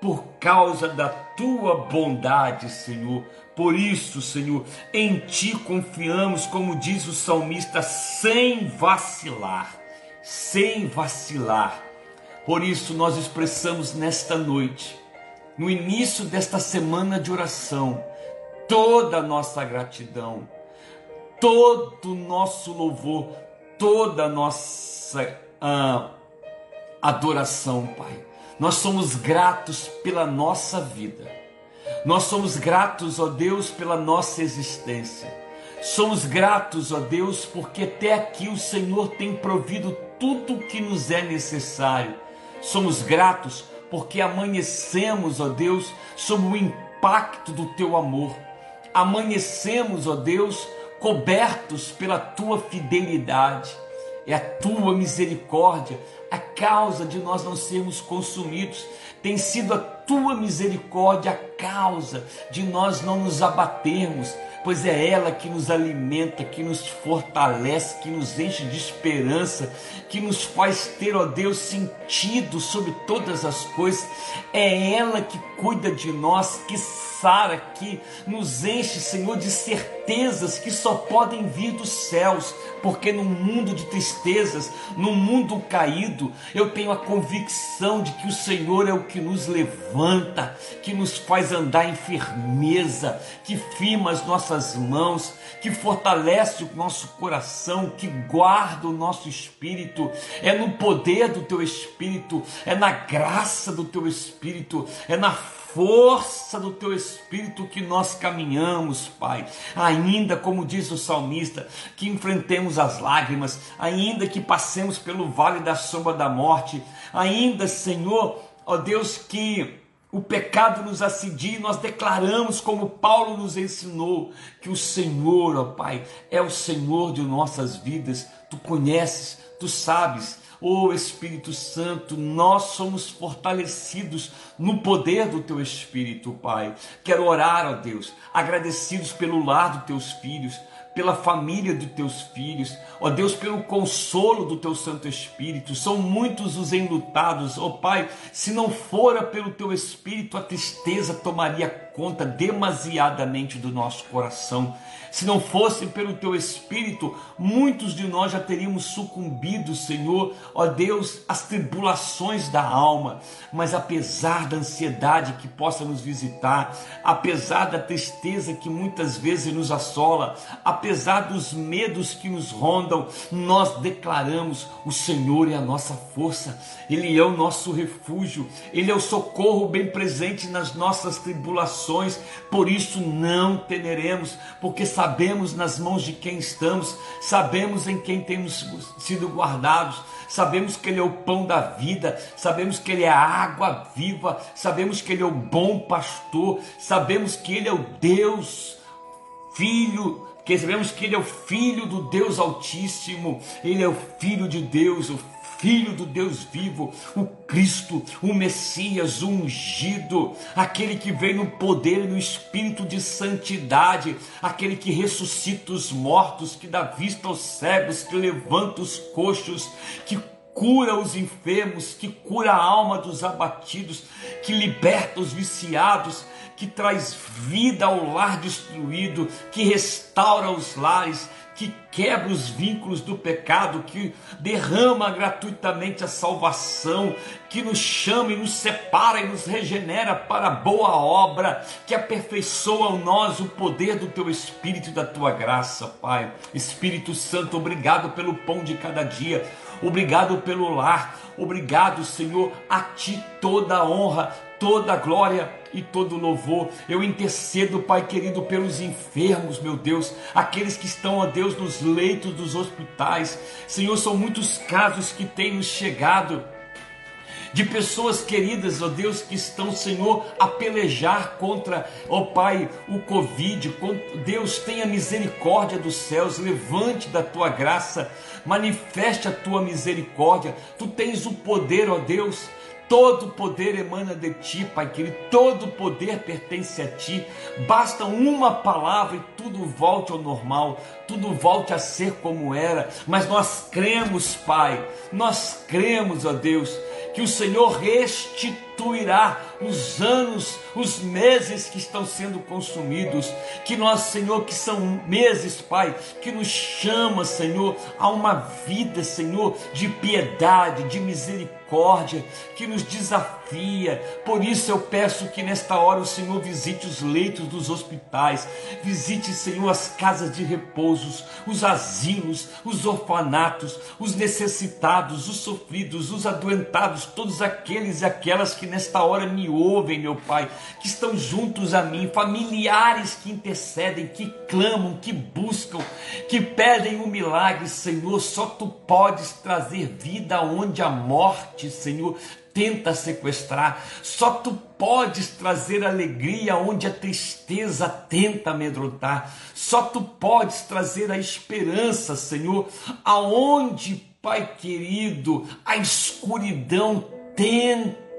por 0.00 0.24
causa 0.40 0.88
da 0.88 1.08
tua 1.08 1.76
bondade, 1.76 2.70
Senhor. 2.70 3.22
Por 3.54 3.74
isso, 3.74 4.22
Senhor, 4.22 4.64
em 4.92 5.18
ti 5.20 5.52
confiamos, 5.58 6.46
como 6.46 6.76
diz 6.76 7.06
o 7.06 7.12
salmista, 7.12 7.82
sem 7.82 8.66
vacilar, 8.68 9.76
sem 10.22 10.86
vacilar. 10.86 11.82
Por 12.46 12.64
isso, 12.64 12.94
nós 12.94 13.18
expressamos 13.18 13.94
nesta 13.94 14.36
noite, 14.38 14.98
no 15.58 15.68
início 15.68 16.24
desta 16.24 16.58
semana 16.58 17.20
de 17.20 17.30
oração, 17.30 18.02
toda 18.66 19.18
a 19.18 19.22
nossa 19.22 19.62
gratidão, 19.64 20.48
todo 21.38 22.12
o 22.12 22.14
nosso 22.14 22.72
louvor, 22.72 23.28
toda 23.78 24.24
a 24.24 24.28
nossa 24.28 25.36
ah, 25.60 26.10
adoração, 27.00 27.86
Pai. 27.96 28.24
Nós 28.58 28.74
somos 28.74 29.14
gratos 29.14 29.88
pela 30.02 30.26
nossa 30.26 30.80
vida. 30.80 31.30
Nós 32.04 32.24
somos 32.24 32.56
gratos, 32.56 33.18
ó 33.18 33.26
Deus, 33.26 33.70
pela 33.70 33.96
nossa 33.96 34.42
existência. 34.42 35.32
Somos 35.82 36.26
gratos, 36.26 36.92
ó 36.92 37.00
Deus, 37.00 37.46
porque 37.46 37.84
até 37.84 38.12
aqui 38.12 38.48
o 38.48 38.56
Senhor 38.56 39.08
tem 39.12 39.34
provido 39.34 39.96
tudo 40.18 40.54
o 40.54 40.58
que 40.68 40.80
nos 40.80 41.10
é 41.10 41.22
necessário. 41.22 42.14
Somos 42.60 43.02
gratos 43.02 43.64
porque 43.90 44.20
amanhecemos, 44.20 45.40
ó 45.40 45.48
Deus, 45.48 45.92
sob 46.14 46.46
o 46.46 46.56
impacto 46.56 47.52
do 47.52 47.66
teu 47.74 47.96
amor. 47.96 48.36
Amanhecemos, 48.92 50.06
ó 50.06 50.16
Deus, 50.16 50.68
cobertos 51.00 51.90
pela 51.90 52.18
tua 52.18 52.60
fidelidade. 52.60 53.74
É 54.26 54.34
a 54.34 54.40
tua 54.40 54.94
misericórdia 54.94 55.98
a 56.30 56.38
causa 56.38 57.04
de 57.04 57.18
nós 57.18 57.44
não 57.44 57.56
sermos 57.56 58.00
consumidos. 58.00 58.86
Tem 59.22 59.36
sido 59.36 59.74
a 59.74 59.78
tua 59.78 60.34
misericórdia 60.34 61.32
a 61.32 61.34
causa 61.34 62.24
de 62.50 62.62
nós 62.62 63.02
não 63.02 63.20
nos 63.20 63.42
abatermos, 63.42 64.34
pois 64.64 64.86
é 64.86 65.08
ela 65.08 65.30
que 65.30 65.48
nos 65.48 65.70
alimenta, 65.70 66.42
que 66.42 66.62
nos 66.62 66.86
fortalece, 66.86 68.00
que 68.00 68.08
nos 68.08 68.38
enche 68.38 68.64
de 68.64 68.76
esperança, 68.76 69.72
que 70.08 70.20
nos 70.20 70.42
faz 70.42 70.86
ter, 70.98 71.14
ó 71.14 71.26
Deus, 71.26 71.58
sentido 71.58 72.60
sobre 72.60 72.92
todas 73.06 73.44
as 73.44 73.64
coisas. 73.76 74.06
É 74.52 74.94
ela 74.94 75.20
que 75.20 75.38
cuida 75.58 75.90
de 75.92 76.12
nós, 76.12 76.60
que 76.66 76.78
sara, 76.78 77.58
que 77.58 78.00
nos 78.26 78.64
enche, 78.64 78.98
Senhor, 79.00 79.36
de 79.36 79.50
certezas 79.50 80.58
que 80.58 80.70
só 80.70 80.94
podem 80.94 81.46
vir 81.46 81.72
dos 81.72 81.90
céus, 81.90 82.54
porque 82.82 83.12
no 83.12 83.24
mundo 83.24 83.74
de 83.74 83.86
tristezas, 83.86 84.70
no 84.96 85.12
mundo 85.14 85.60
caído, 85.68 86.32
eu 86.54 86.70
tenho 86.70 86.90
a 86.90 86.96
convicção 86.96 88.02
de 88.02 88.12
que 88.12 88.28
o 88.28 88.32
Senhor 88.32 88.88
é 88.88 88.92
o 88.92 89.04
que 89.04 89.20
nos 89.20 89.46
levanta, 89.46 90.56
que 90.82 90.92
nos 90.92 91.18
faz 91.18 91.52
andar 91.52 91.88
em 91.88 91.94
firmeza, 91.94 93.20
que 93.44 93.56
firma 93.56 94.10
as 94.10 94.26
nossas 94.26 94.76
mãos, 94.76 95.34
que 95.60 95.70
fortalece 95.70 96.64
o 96.64 96.70
nosso 96.74 97.08
coração, 97.18 97.90
que 97.96 98.06
guarda 98.06 98.88
o 98.88 98.92
nosso 98.92 99.28
espírito. 99.28 100.10
É 100.42 100.56
no 100.56 100.72
poder 100.72 101.28
do 101.28 101.42
teu 101.42 101.62
espírito, 101.62 102.42
é 102.64 102.74
na 102.74 102.90
graça 102.90 103.72
do 103.72 103.84
teu 103.84 104.06
espírito, 104.06 104.88
é 105.08 105.16
na 105.16 105.32
força 105.74 106.58
do 106.58 106.72
teu 106.72 106.92
espírito 106.92 107.66
que 107.66 107.80
nós 107.80 108.14
caminhamos, 108.14 109.08
Pai. 109.08 109.46
Ainda 109.76 110.36
como 110.36 110.64
diz 110.64 110.90
o 110.90 110.98
salmista, 110.98 111.68
que 111.96 112.08
enfrentemos 112.08 112.69
as 112.78 112.98
lágrimas, 112.98 113.58
ainda 113.78 114.26
que 114.26 114.40
passemos 114.40 114.98
pelo 114.98 115.30
vale 115.30 115.60
da 115.60 115.74
sombra 115.74 116.12
da 116.14 116.28
morte, 116.28 116.82
ainda, 117.12 117.66
Senhor, 117.66 118.42
ó 118.66 118.76
Deus, 118.76 119.18
que 119.18 119.80
o 120.12 120.20
pecado 120.20 120.82
nos 120.82 121.02
assedie, 121.02 121.58
nós 121.58 121.76
declaramos, 121.76 122.60
como 122.60 122.90
Paulo 122.90 123.36
nos 123.36 123.56
ensinou, 123.56 124.32
que 124.60 124.68
o 124.68 124.76
Senhor, 124.76 125.56
ó 125.56 125.64
Pai, 125.64 126.04
é 126.30 126.42
o 126.42 126.50
Senhor 126.50 127.12
de 127.12 127.22
nossas 127.22 127.76
vidas. 127.76 128.26
Tu 128.50 128.56
conheces, 128.56 129.38
tu 129.60 129.68
sabes, 129.68 130.38
Oh 130.62 130.92
Espírito 130.92 131.54
Santo, 131.54 132.18
nós 132.18 132.74
somos 132.74 133.08
fortalecidos 133.08 134.30
no 134.58 134.82
poder 134.82 135.26
do 135.28 135.40
Teu 135.40 135.58
Espírito, 135.58 136.32
Pai. 136.32 136.74
Quero 137.02 137.24
orar, 137.24 137.66
ó 137.66 137.74
Deus, 137.76 138.12
agradecidos 138.34 139.10
pelo 139.10 139.42
lar 139.42 139.70
dos 139.70 139.86
Teus 139.86 140.12
filhos, 140.20 140.60
pela 140.94 141.14
família 141.14 141.74
dos 141.74 141.90
teus 141.92 142.22
filhos, 142.22 142.76
ó 143.00 143.10
Deus, 143.10 143.34
pelo 143.34 143.62
consolo 143.62 144.44
do 144.44 144.56
teu 144.56 144.74
Santo 144.74 145.06
Espírito. 145.06 145.74
São 145.74 145.98
muitos 145.98 146.56
os 146.56 146.72
enlutados, 146.72 147.58
ó 147.58 147.70
Pai, 147.70 148.08
se 148.32 148.52
não 148.52 148.70
fora 148.70 149.22
pelo 149.22 149.52
teu 149.52 149.72
Espírito, 149.72 150.36
a 150.36 150.42
tristeza 150.42 151.14
tomaria 151.14 151.68
conta 152.00 152.24
demasiadamente 152.24 153.58
do 153.58 153.68
nosso 153.68 154.04
coração. 154.04 154.74
Se 155.10 155.26
não 155.26 155.40
fosse 155.40 155.86
pelo 155.88 156.14
teu 156.14 156.34
Espírito, 156.34 157.16
muitos 157.36 157.94
de 157.94 158.06
nós 158.06 158.32
já 158.32 158.38
teríamos 158.38 158.84
sucumbido, 158.84 159.74
Senhor, 159.74 160.32
ó 160.54 160.66
Deus, 160.66 161.22
às 161.28 161.42
tribulações 161.42 162.48
da 162.48 162.62
alma. 162.62 163.20
Mas 163.52 163.74
apesar 163.74 164.46
da 164.46 164.56
ansiedade 164.56 165.32
que 165.34 165.48
possa 165.48 165.84
nos 165.84 166.00
visitar, 166.00 166.76
apesar 167.02 167.66
da 167.66 167.78
tristeza 167.78 168.54
que 168.54 168.70
muitas 168.70 169.18
vezes 169.18 169.52
nos 169.52 169.72
assola, 169.72 170.36
apesar 170.64 171.22
dos 171.22 171.52
medos 171.52 172.14
que 172.14 172.28
nos 172.28 172.52
rondam, 172.52 173.08
nós 173.32 173.80
declaramos: 173.80 174.68
o 174.86 174.92
Senhor 174.92 175.50
é 175.50 175.56
a 175.56 175.60
nossa 175.60 175.94
força, 176.14 176.56
Ele 176.88 177.18
é 177.18 177.22
o 177.22 177.36
nosso 177.36 177.72
refúgio, 177.72 178.48
Ele 178.72 178.90
é 178.90 178.94
o 178.94 179.00
socorro 179.00 179.66
bem 179.66 179.90
presente 179.90 180.46
nas 180.46 180.74
nossas 180.74 181.18
tribulações. 181.18 181.89
Por 182.50 182.68
isso 182.68 183.00
não 183.00 183.56
temeremos, 183.56 184.36
porque 184.60 184.86
sabemos 184.86 185.10
sabemos 185.20 185.54
nas 185.54 185.78
mãos 185.78 186.02
de 186.02 186.12
quem 186.12 186.38
estamos, 186.38 186.96
sabemos 187.20 187.86
em 187.86 187.98
quem 187.98 188.20
temos 188.20 188.66
sido 188.98 189.28
guardados, 189.28 190.00
sabemos 190.28 190.76
que 190.76 190.88
Ele 190.88 191.00
é 191.00 191.02
o 191.02 191.10
pão 191.10 191.46
da 191.46 191.60
vida, 191.60 192.18
sabemos 192.36 192.78
que 192.78 192.92
Ele 192.92 193.04
é 193.04 193.08
a 193.08 193.18
água 193.18 193.86
viva, 193.94 194.40
sabemos 194.54 195.00
que 195.00 195.12
Ele 195.12 195.22
é 195.22 195.26
o 195.26 195.30
bom 195.30 195.80
pastor, 195.80 196.60
sabemos 196.78 197.36
que 197.36 197.54
Ele 197.54 197.68
é 197.68 197.72
o 197.72 197.84
Deus, 198.00 198.76
Filho, 199.52 200.26
que 200.44 200.58
sabemos 200.58 200.90
que 200.90 201.04
Ele 201.04 201.14
é 201.14 201.18
o 201.18 201.24
Filho 201.24 201.86
do 201.86 202.02
Deus 202.08 202.38
Altíssimo, 202.38 203.40
Ele 203.62 203.82
é 203.82 203.88
o 203.88 203.96
Filho 204.18 204.48
de 204.48 204.60
Deus, 204.62 205.10
o 205.10 205.18
Filho 205.60 205.92
do 205.92 206.06
Deus 206.06 206.44
vivo, 206.44 206.90
o 207.14 207.26
Cristo, 207.26 208.02
o 208.22 208.32
Messias, 208.32 209.20
o 209.20 209.28
ungido, 209.28 210.34
aquele 210.56 210.96
que 210.96 211.12
vem 211.12 211.34
no 211.34 211.44
poder 211.44 212.04
e 212.04 212.08
no 212.08 212.16
espírito 212.16 212.82
de 212.82 212.98
santidade, 212.98 214.16
aquele 214.40 214.74
que 214.74 214.90
ressuscita 214.90 215.72
os 215.72 215.92
mortos, 215.92 216.56
que 216.56 216.66
dá 216.66 216.84
vista 216.84 217.28
aos 217.28 217.40
cegos, 217.40 218.02
que 218.02 218.16
levanta 218.16 218.80
os 218.80 218.96
coxos, 219.14 219.70
que 220.06 220.18
cura 220.54 220.98
os 220.98 221.14
enfermos, 221.14 221.92
que 221.92 222.08
cura 222.08 222.52
a 222.52 222.62
alma 222.62 222.96
dos 222.96 223.22
abatidos, 223.22 224.04
que 224.42 224.54
liberta 224.54 225.20
os 225.20 225.30
viciados, 225.30 226.24
que 226.56 226.66
traz 226.66 227.14
vida 227.36 227.84
ao 227.84 228.14
lar 228.14 228.40
destruído, 228.40 229.28
que 229.52 229.64
restaura 229.64 230.50
os 230.50 230.74
lares, 230.76 231.28
que 231.60 231.74
quebra 231.92 232.28
os 232.28 232.48
vínculos 232.48 233.02
do 233.02 233.18
pecado, 233.18 233.82
que 233.82 234.14
derrama 234.38 235.10
gratuitamente 235.10 236.02
a 236.02 236.08
salvação, 236.08 237.14
que 237.50 237.60
nos 237.60 237.76
chama 237.76 238.32
e 238.32 238.36
nos 238.36 238.54
separa 238.54 239.20
e 239.20 239.28
nos 239.28 239.44
regenera 239.44 240.14
para 240.14 240.48
boa 240.48 240.96
obra, 240.96 241.62
que 241.86 241.94
aperfeiçoa 241.94 242.96
em 242.96 243.04
nós 243.04 243.40
o 243.40 243.44
poder 243.44 243.98
do 243.98 244.06
teu 244.06 244.30
Espírito 244.30 244.88
e 244.88 244.92
da 244.92 245.04
tua 245.04 245.32
graça, 245.32 245.86
Pai. 246.00 246.32
Espírito 246.54 247.14
Santo, 247.14 247.58
obrigado 247.58 248.12
pelo 248.12 248.32
pão 248.32 248.64
de 248.64 248.72
cada 248.78 249.02
dia, 249.02 249.46
obrigado 249.82 250.38
pelo 250.38 250.74
lar, 250.74 251.14
obrigado, 251.36 252.06
Senhor, 252.06 252.52
a 252.70 252.80
ti 252.80 253.22
toda 253.38 253.76
a 253.76 253.84
honra, 253.84 254.34
toda 254.60 254.92
a 254.92 254.96
glória 254.96 255.50
e 255.72 255.82
todo 255.82 256.18
louvor. 256.18 256.68
Eu 256.88 257.02
intercedo, 257.02 257.80
Pai 257.80 258.06
querido, 258.06 258.42
pelos 258.42 258.80
enfermos, 258.80 259.58
meu 259.58 259.76
Deus, 259.76 260.14
aqueles 260.34 260.76
que 260.76 260.86
estão, 260.86 261.16
ó 261.16 261.26
Deus, 261.26 261.56
nos 261.56 261.80
leitos 261.80 262.34
dos 262.34 262.54
hospitais. 262.54 263.38
Senhor, 263.66 263.96
são 263.96 264.16
muitos 264.16 264.58
casos 264.58 265.10
que 265.10 265.24
têm 265.24 265.54
nos 265.54 265.66
chegado 265.66 266.44
de 267.52 267.64
pessoas 267.64 268.22
queridas, 268.22 268.80
ó 268.80 268.88
Deus, 268.88 269.22
que 269.22 269.34
estão, 269.34 269.72
Senhor, 269.72 270.24
a 270.38 270.46
pelejar 270.46 271.36
contra, 271.38 271.88
ó 272.08 272.26
Pai, 272.26 272.68
o 272.86 273.00
Covid. 273.00 273.74
Deus, 274.24 274.58
tenha 274.58 274.86
misericórdia 274.86 275.78
dos 275.78 275.96
céus, 275.96 276.38
levante 276.38 277.08
da 277.08 277.22
tua 277.22 277.48
graça, 277.48 278.12
manifeste 278.44 279.26
a 279.26 279.32
tua 279.32 279.62
misericórdia. 279.62 280.54
Tu 280.78 280.86
tens 280.86 281.26
o 281.26 281.32
poder, 281.32 281.90
ó 281.90 281.98
Deus 281.98 282.48
Todo 282.90 283.28
poder 283.28 283.78
emana 283.78 284.16
de 284.16 284.34
ti, 284.34 284.64
Pai 284.64 284.90
querido, 284.90 285.14
todo 285.30 285.68
poder 285.68 286.18
pertence 286.24 286.82
a 286.82 286.88
ti. 286.88 287.24
Basta 287.68 288.04
uma 288.04 288.52
palavra 288.52 289.16
e 289.16 289.20
tudo 289.36 289.64
volte 289.64 290.10
ao 290.10 290.18
normal, 290.18 290.80
tudo 291.06 291.32
volte 291.32 291.72
a 291.72 291.78
ser 291.78 292.14
como 292.14 292.52
era. 292.52 292.90
Mas 293.06 293.28
nós 293.28 293.68
cremos, 293.70 294.34
Pai, 294.34 294.84
nós 295.12 295.64
cremos, 295.68 296.26
ó 296.26 296.32
Deus, 296.32 296.76
que 297.14 297.22
o 297.22 297.28
Senhor 297.28 297.78
restituirá 298.80 299.40
os 299.60 300.00
anos, 300.00 300.58
os 300.74 301.00
meses 301.00 301.68
que 301.68 301.78
estão 301.78 302.06
sendo 302.06 302.38
consumidos. 302.40 303.30
Que 303.64 303.76
nós, 303.76 304.00
Senhor, 304.00 304.44
que 304.44 304.54
são 304.54 304.80
meses, 305.06 305.60
Pai, 305.60 305.94
que 306.22 306.32
nos 306.32 306.48
chama, 306.48 307.24
Senhor, 307.24 307.76
a 307.98 308.08
uma 308.08 308.34
vida, 308.66 309.04
Senhor, 309.04 309.56
de 309.74 309.88
piedade, 309.88 310.84
de 310.84 310.98
misericórdia 310.98 311.60
que 312.56 312.66
nos 312.66 312.82
desafia. 312.82 314.02
Por 314.24 314.44
isso 314.44 314.70
eu 314.72 314.78
peço 314.78 315.28
que 315.28 315.42
nesta 315.42 315.78
hora 315.78 316.00
o 316.00 316.06
Senhor 316.06 316.40
visite 316.40 316.86
os 316.86 317.00
leitos 317.00 317.46
dos 317.46 317.70
hospitais, 317.70 318.46
visite, 318.82 319.32
Senhor, 319.32 319.68
as 319.68 319.88
casas 319.88 320.34
de 320.34 320.42
repousos, 320.42 321.24
os 321.46 321.62
asilos, 321.62 322.48
os 322.64 322.84
orfanatos, 322.84 323.78
os 324.00 324.16
necessitados, 324.16 325.28
os 325.28 325.36
sofridos, 325.36 326.10
os 326.10 326.26
adoentados, 326.26 327.06
todos 327.06 327.40
aqueles 327.40 328.00
e 328.00 328.04
aquelas 328.04 328.52
que 328.52 328.66
nesta 328.70 329.02
hora 329.02 329.26
me 329.26 329.48
ouvem, 329.48 329.98
meu 329.98 330.16
Pai, 330.16 330.48
que 330.80 330.86
estão 330.86 331.16
juntos 331.16 331.74
a 331.74 331.82
mim, 331.82 332.10
familiares 332.14 333.18
que 333.22 333.30
intercedem, 333.30 334.06
que 334.06 334.30
clamam, 334.48 334.98
que 334.98 335.12
buscam, 335.12 335.80
que 336.28 336.40
pedem 336.40 337.00
um 337.00 337.06
milagre, 337.06 337.68
Senhor. 337.68 338.20
Só 338.20 338.46
tu 338.46 338.68
podes 338.68 339.32
trazer 339.32 339.86
vida 339.86 340.40
onde 340.40 340.80
a 340.80 340.88
morte 340.88 341.70
Senhor, 341.70 342.16
tenta 342.52 342.94
sequestrar. 342.94 343.82
Só 344.02 344.32
tu 344.32 344.52
podes 344.54 345.28
trazer 345.28 345.84
alegria 345.84 346.56
onde 346.56 346.86
a 346.86 346.92
tristeza 346.92 347.88
tenta 347.88 348.50
amedrontar. 348.50 349.32
Só 349.54 349.82
tu 349.82 350.02
podes 350.02 350.62
trazer 350.62 351.10
a 351.10 351.18
esperança, 351.18 352.16
Senhor, 352.16 352.68
aonde, 353.04 354.06
Pai 354.22 354.54
querido, 354.58 355.48
a 355.64 355.78
escuridão 355.78 357.02
tenta 357.34 358.09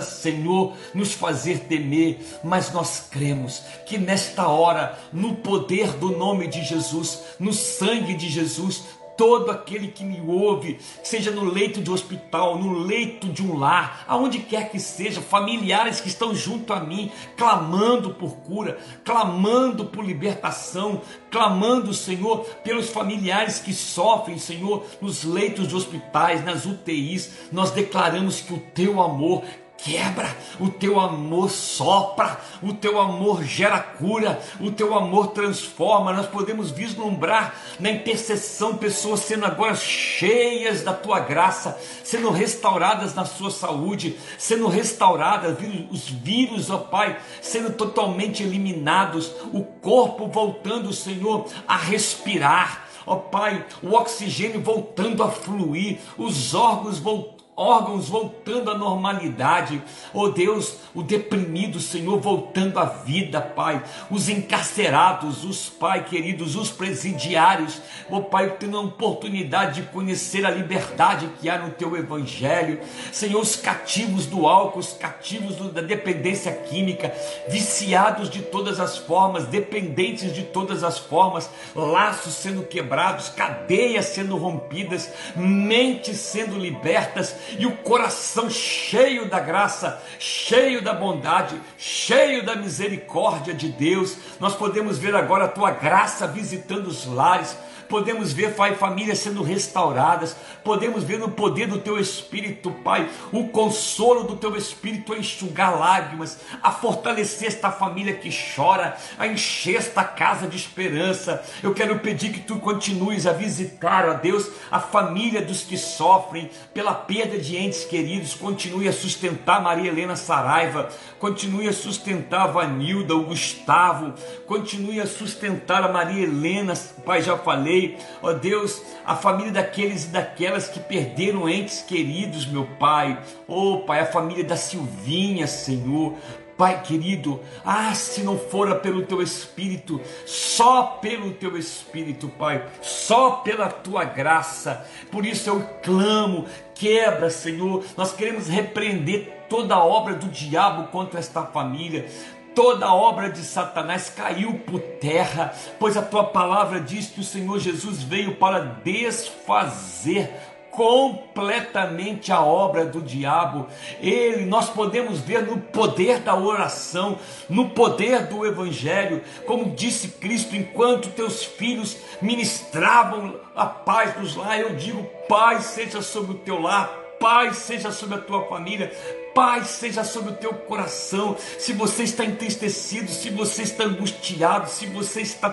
Senhor, 0.00 0.74
nos 0.94 1.12
fazer 1.12 1.60
temer, 1.60 2.18
mas 2.42 2.72
nós 2.72 3.08
cremos 3.10 3.62
que 3.84 3.98
nesta 3.98 4.48
hora, 4.48 4.98
no 5.12 5.34
poder 5.36 5.88
do 5.94 6.16
nome 6.16 6.46
de 6.46 6.62
Jesus, 6.64 7.22
no 7.38 7.52
sangue 7.52 8.14
de 8.14 8.28
Jesus, 8.28 8.84
todo 9.16 9.50
aquele 9.50 9.88
que 9.88 10.04
me 10.04 10.20
ouve, 10.20 10.78
seja 11.02 11.30
no 11.30 11.44
leito 11.44 11.80
de 11.80 11.90
hospital, 11.90 12.58
no 12.58 12.78
leito 12.78 13.28
de 13.28 13.42
um 13.42 13.58
lar, 13.58 14.04
aonde 14.08 14.38
quer 14.38 14.70
que 14.70 14.80
seja, 14.80 15.20
familiares 15.20 16.00
que 16.00 16.08
estão 16.08 16.34
junto 16.34 16.72
a 16.72 16.80
mim, 16.80 17.10
clamando 17.36 18.14
por 18.14 18.36
cura, 18.38 18.78
clamando 19.04 19.84
por 19.84 20.04
libertação, 20.04 21.00
clamando, 21.30 21.94
Senhor, 21.94 22.40
pelos 22.64 22.88
familiares 22.88 23.58
que 23.58 23.72
sofrem, 23.72 24.38
Senhor, 24.38 24.84
nos 25.00 25.24
leitos 25.24 25.68
de 25.68 25.76
hospitais, 25.76 26.44
nas 26.44 26.66
UTIs, 26.66 27.30
nós 27.52 27.70
declaramos 27.70 28.40
que 28.40 28.54
o 28.54 28.58
teu 28.74 29.00
amor 29.00 29.44
quebra, 29.82 30.34
o 30.60 30.68
teu 30.68 31.00
amor 31.00 31.50
sopra, 31.50 32.40
o 32.62 32.72
teu 32.72 33.00
amor 33.00 33.42
gera 33.42 33.80
cura, 33.80 34.40
o 34.60 34.70
teu 34.70 34.94
amor 34.94 35.28
transforma. 35.28 36.12
Nós 36.12 36.26
podemos 36.26 36.70
vislumbrar 36.70 37.54
na 37.80 37.90
intercessão 37.90 38.76
pessoas 38.76 39.20
sendo 39.20 39.44
agora 39.44 39.74
cheias 39.74 40.82
da 40.82 40.92
tua 40.92 41.20
graça, 41.20 41.78
sendo 42.04 42.30
restauradas 42.30 43.14
na 43.14 43.24
sua 43.24 43.50
saúde, 43.50 44.16
sendo 44.38 44.68
restauradas, 44.68 45.58
os 45.90 46.08
vírus, 46.08 46.70
ó 46.70 46.78
Pai, 46.78 47.18
sendo 47.40 47.72
totalmente 47.72 48.42
eliminados, 48.42 49.32
o 49.52 49.62
corpo 49.64 50.28
voltando, 50.28 50.92
Senhor, 50.92 51.46
a 51.66 51.76
respirar. 51.76 52.86
Ó 53.04 53.16
Pai, 53.16 53.66
o 53.82 53.94
oxigênio 53.94 54.60
voltando 54.60 55.24
a 55.24 55.28
fluir, 55.28 55.98
os 56.16 56.54
órgãos 56.54 57.00
voltando 57.00 57.31
órgãos 57.54 58.08
voltando 58.08 58.70
à 58.70 58.78
normalidade, 58.78 59.82
oh 60.14 60.30
Deus, 60.30 60.78
o 60.94 61.02
deprimido, 61.02 61.78
Senhor, 61.78 62.18
voltando 62.18 62.78
à 62.78 62.84
vida, 62.84 63.40
Pai, 63.42 63.82
os 64.10 64.28
encarcerados, 64.28 65.44
os 65.44 65.68
Pai 65.68 66.04
queridos, 66.04 66.56
os 66.56 66.70
presidiários, 66.70 67.80
oh 68.08 68.22
Pai, 68.22 68.56
tendo 68.58 68.78
a 68.78 68.80
oportunidade 68.80 69.82
de 69.82 69.88
conhecer 69.88 70.46
a 70.46 70.50
liberdade 70.50 71.28
que 71.40 71.48
há 71.48 71.58
no 71.58 71.70
Teu 71.70 71.94
Evangelho, 71.96 72.80
Senhor, 73.12 73.40
os 73.40 73.54
cativos 73.54 74.24
do 74.26 74.46
álcool, 74.46 74.78
os 74.78 74.94
cativos 74.94 75.56
da 75.72 75.82
dependência 75.82 76.52
química, 76.52 77.14
viciados 77.48 78.30
de 78.30 78.40
todas 78.40 78.80
as 78.80 78.96
formas, 78.96 79.46
dependentes 79.46 80.32
de 80.32 80.42
todas 80.42 80.82
as 80.82 80.98
formas, 80.98 81.50
laços 81.74 82.32
sendo 82.32 82.62
quebrados, 82.62 83.28
cadeias 83.28 84.06
sendo 84.06 84.36
rompidas, 84.36 85.10
mentes 85.36 86.18
sendo 86.18 86.58
libertas, 86.58 87.41
e 87.58 87.66
o 87.66 87.76
coração 87.78 88.48
cheio 88.50 89.26
da 89.26 89.40
graça, 89.40 90.02
cheio 90.18 90.82
da 90.82 90.92
bondade, 90.92 91.60
cheio 91.78 92.44
da 92.44 92.56
misericórdia 92.56 93.54
de 93.54 93.68
Deus. 93.68 94.16
Nós 94.40 94.54
podemos 94.54 94.98
ver 94.98 95.14
agora 95.14 95.44
a 95.44 95.48
tua 95.48 95.70
graça 95.70 96.26
visitando 96.26 96.86
os 96.86 97.06
lares 97.06 97.56
podemos 97.92 98.32
ver, 98.32 98.54
Pai, 98.54 98.74
famílias 98.74 99.18
sendo 99.18 99.42
restauradas, 99.42 100.34
podemos 100.64 101.04
ver 101.04 101.18
no 101.18 101.30
poder 101.30 101.66
do 101.66 101.78
Teu 101.78 101.98
Espírito, 101.98 102.70
Pai, 102.70 103.06
o 103.30 103.48
consolo 103.48 104.24
do 104.24 104.34
Teu 104.34 104.56
Espírito 104.56 105.12
a 105.12 105.18
enxugar 105.18 105.78
lágrimas, 105.78 106.38
a 106.62 106.70
fortalecer 106.70 107.48
esta 107.48 107.70
família 107.70 108.14
que 108.14 108.30
chora, 108.30 108.96
a 109.18 109.26
encher 109.26 109.76
esta 109.76 110.04
casa 110.04 110.46
de 110.46 110.56
esperança. 110.56 111.44
Eu 111.62 111.74
quero 111.74 111.98
pedir 111.98 112.32
que 112.32 112.40
Tu 112.40 112.56
continues 112.60 113.26
a 113.26 113.34
visitar, 113.34 114.08
ó 114.08 114.14
Deus, 114.14 114.48
a 114.70 114.80
família 114.80 115.42
dos 115.42 115.62
que 115.62 115.76
sofrem 115.76 116.50
pela 116.72 116.94
perda 116.94 117.36
de 117.36 117.58
entes 117.58 117.84
queridos, 117.84 118.32
continue 118.32 118.88
a 118.88 118.92
sustentar 118.92 119.60
Maria 119.60 119.90
Helena 119.90 120.16
Saraiva, 120.16 120.88
continue 121.22 121.68
a 121.68 121.72
sustentar 121.72 122.40
a 122.40 122.46
Vanilda, 122.48 123.14
o 123.14 123.22
Gustavo, 123.22 124.12
continue 124.44 125.00
a 125.00 125.06
sustentar 125.06 125.84
a 125.84 125.92
Maria 125.92 126.24
Helena, 126.24 126.74
Pai, 127.06 127.22
já 127.22 127.38
falei. 127.38 127.96
Ó 128.20 128.32
Deus, 128.32 128.82
a 129.06 129.14
família 129.14 129.52
daqueles 129.52 130.06
e 130.06 130.08
daquelas 130.08 130.66
que 130.66 130.80
perderam 130.80 131.48
entes 131.48 131.80
queridos, 131.80 132.44
meu 132.44 132.64
Pai, 132.76 133.22
oh 133.46 133.84
Pai, 133.86 134.00
a 134.00 134.06
família 134.06 134.42
da 134.42 134.56
Silvinha, 134.56 135.46
Senhor, 135.46 136.16
Pai 136.58 136.82
querido, 136.82 137.40
ah, 137.64 137.94
se 137.94 138.22
não 138.22 138.36
fora 138.36 138.74
pelo 138.74 139.02
teu 139.02 139.22
Espírito, 139.22 140.00
só 140.26 140.98
pelo 141.00 141.30
teu 141.34 141.56
Espírito, 141.56 142.28
Pai, 142.30 142.66
só 142.80 143.30
pela 143.44 143.68
tua 143.68 144.02
graça, 144.02 144.84
por 145.08 145.24
isso 145.24 145.48
eu 145.48 145.60
clamo, 145.84 146.46
quebra, 146.74 147.30
Senhor, 147.30 147.84
nós 147.96 148.12
queremos 148.12 148.48
repreender 148.48 149.41
toda 149.52 149.84
obra 149.84 150.14
do 150.14 150.28
diabo 150.28 150.84
contra 150.84 151.20
esta 151.20 151.42
família, 151.42 152.08
toda 152.54 152.90
obra 152.90 153.28
de 153.28 153.44
Satanás 153.44 154.08
caiu 154.08 154.54
por 154.60 154.80
terra, 154.80 155.52
pois 155.78 155.94
a 155.94 156.00
tua 156.00 156.24
palavra 156.24 156.80
diz 156.80 157.08
que 157.08 157.20
o 157.20 157.24
Senhor 157.24 157.58
Jesus 157.58 158.02
veio 158.02 158.36
para 158.36 158.60
desfazer 158.82 160.32
completamente 160.70 162.32
a 162.32 162.40
obra 162.40 162.86
do 162.86 163.02
diabo. 163.02 163.66
Ele, 164.00 164.46
nós 164.46 164.70
podemos 164.70 165.20
ver 165.20 165.42
no 165.42 165.58
poder 165.58 166.20
da 166.20 166.34
oração, 166.34 167.18
no 167.46 167.68
poder 167.68 168.28
do 168.28 168.46
evangelho, 168.46 169.22
como 169.46 169.74
disse 169.76 170.08
Cristo, 170.08 170.56
enquanto 170.56 171.10
teus 171.10 171.44
filhos 171.44 171.98
ministravam 172.22 173.38
a 173.54 173.66
paz 173.66 174.14
dos 174.14 174.34
lar, 174.34 174.58
eu 174.58 174.74
digo: 174.76 175.04
paz 175.28 175.64
seja 175.64 176.00
sobre 176.00 176.32
o 176.32 176.38
teu 176.38 176.58
lar, 176.58 176.88
paz 177.20 177.58
seja 177.58 177.92
sobre 177.92 178.14
a 178.14 178.22
tua 178.22 178.46
família, 178.46 178.90
paz 179.34 179.68
seja 179.68 180.04
sobre 180.04 180.32
o 180.32 180.36
teu 180.36 180.52
coração. 180.54 181.36
Se 181.58 181.72
você 181.72 182.02
está 182.02 182.24
entristecido, 182.24 183.10
se 183.10 183.30
você 183.30 183.62
está 183.62 183.84
angustiado, 183.84 184.68
se 184.68 184.86
você 184.86 185.20
está 185.20 185.50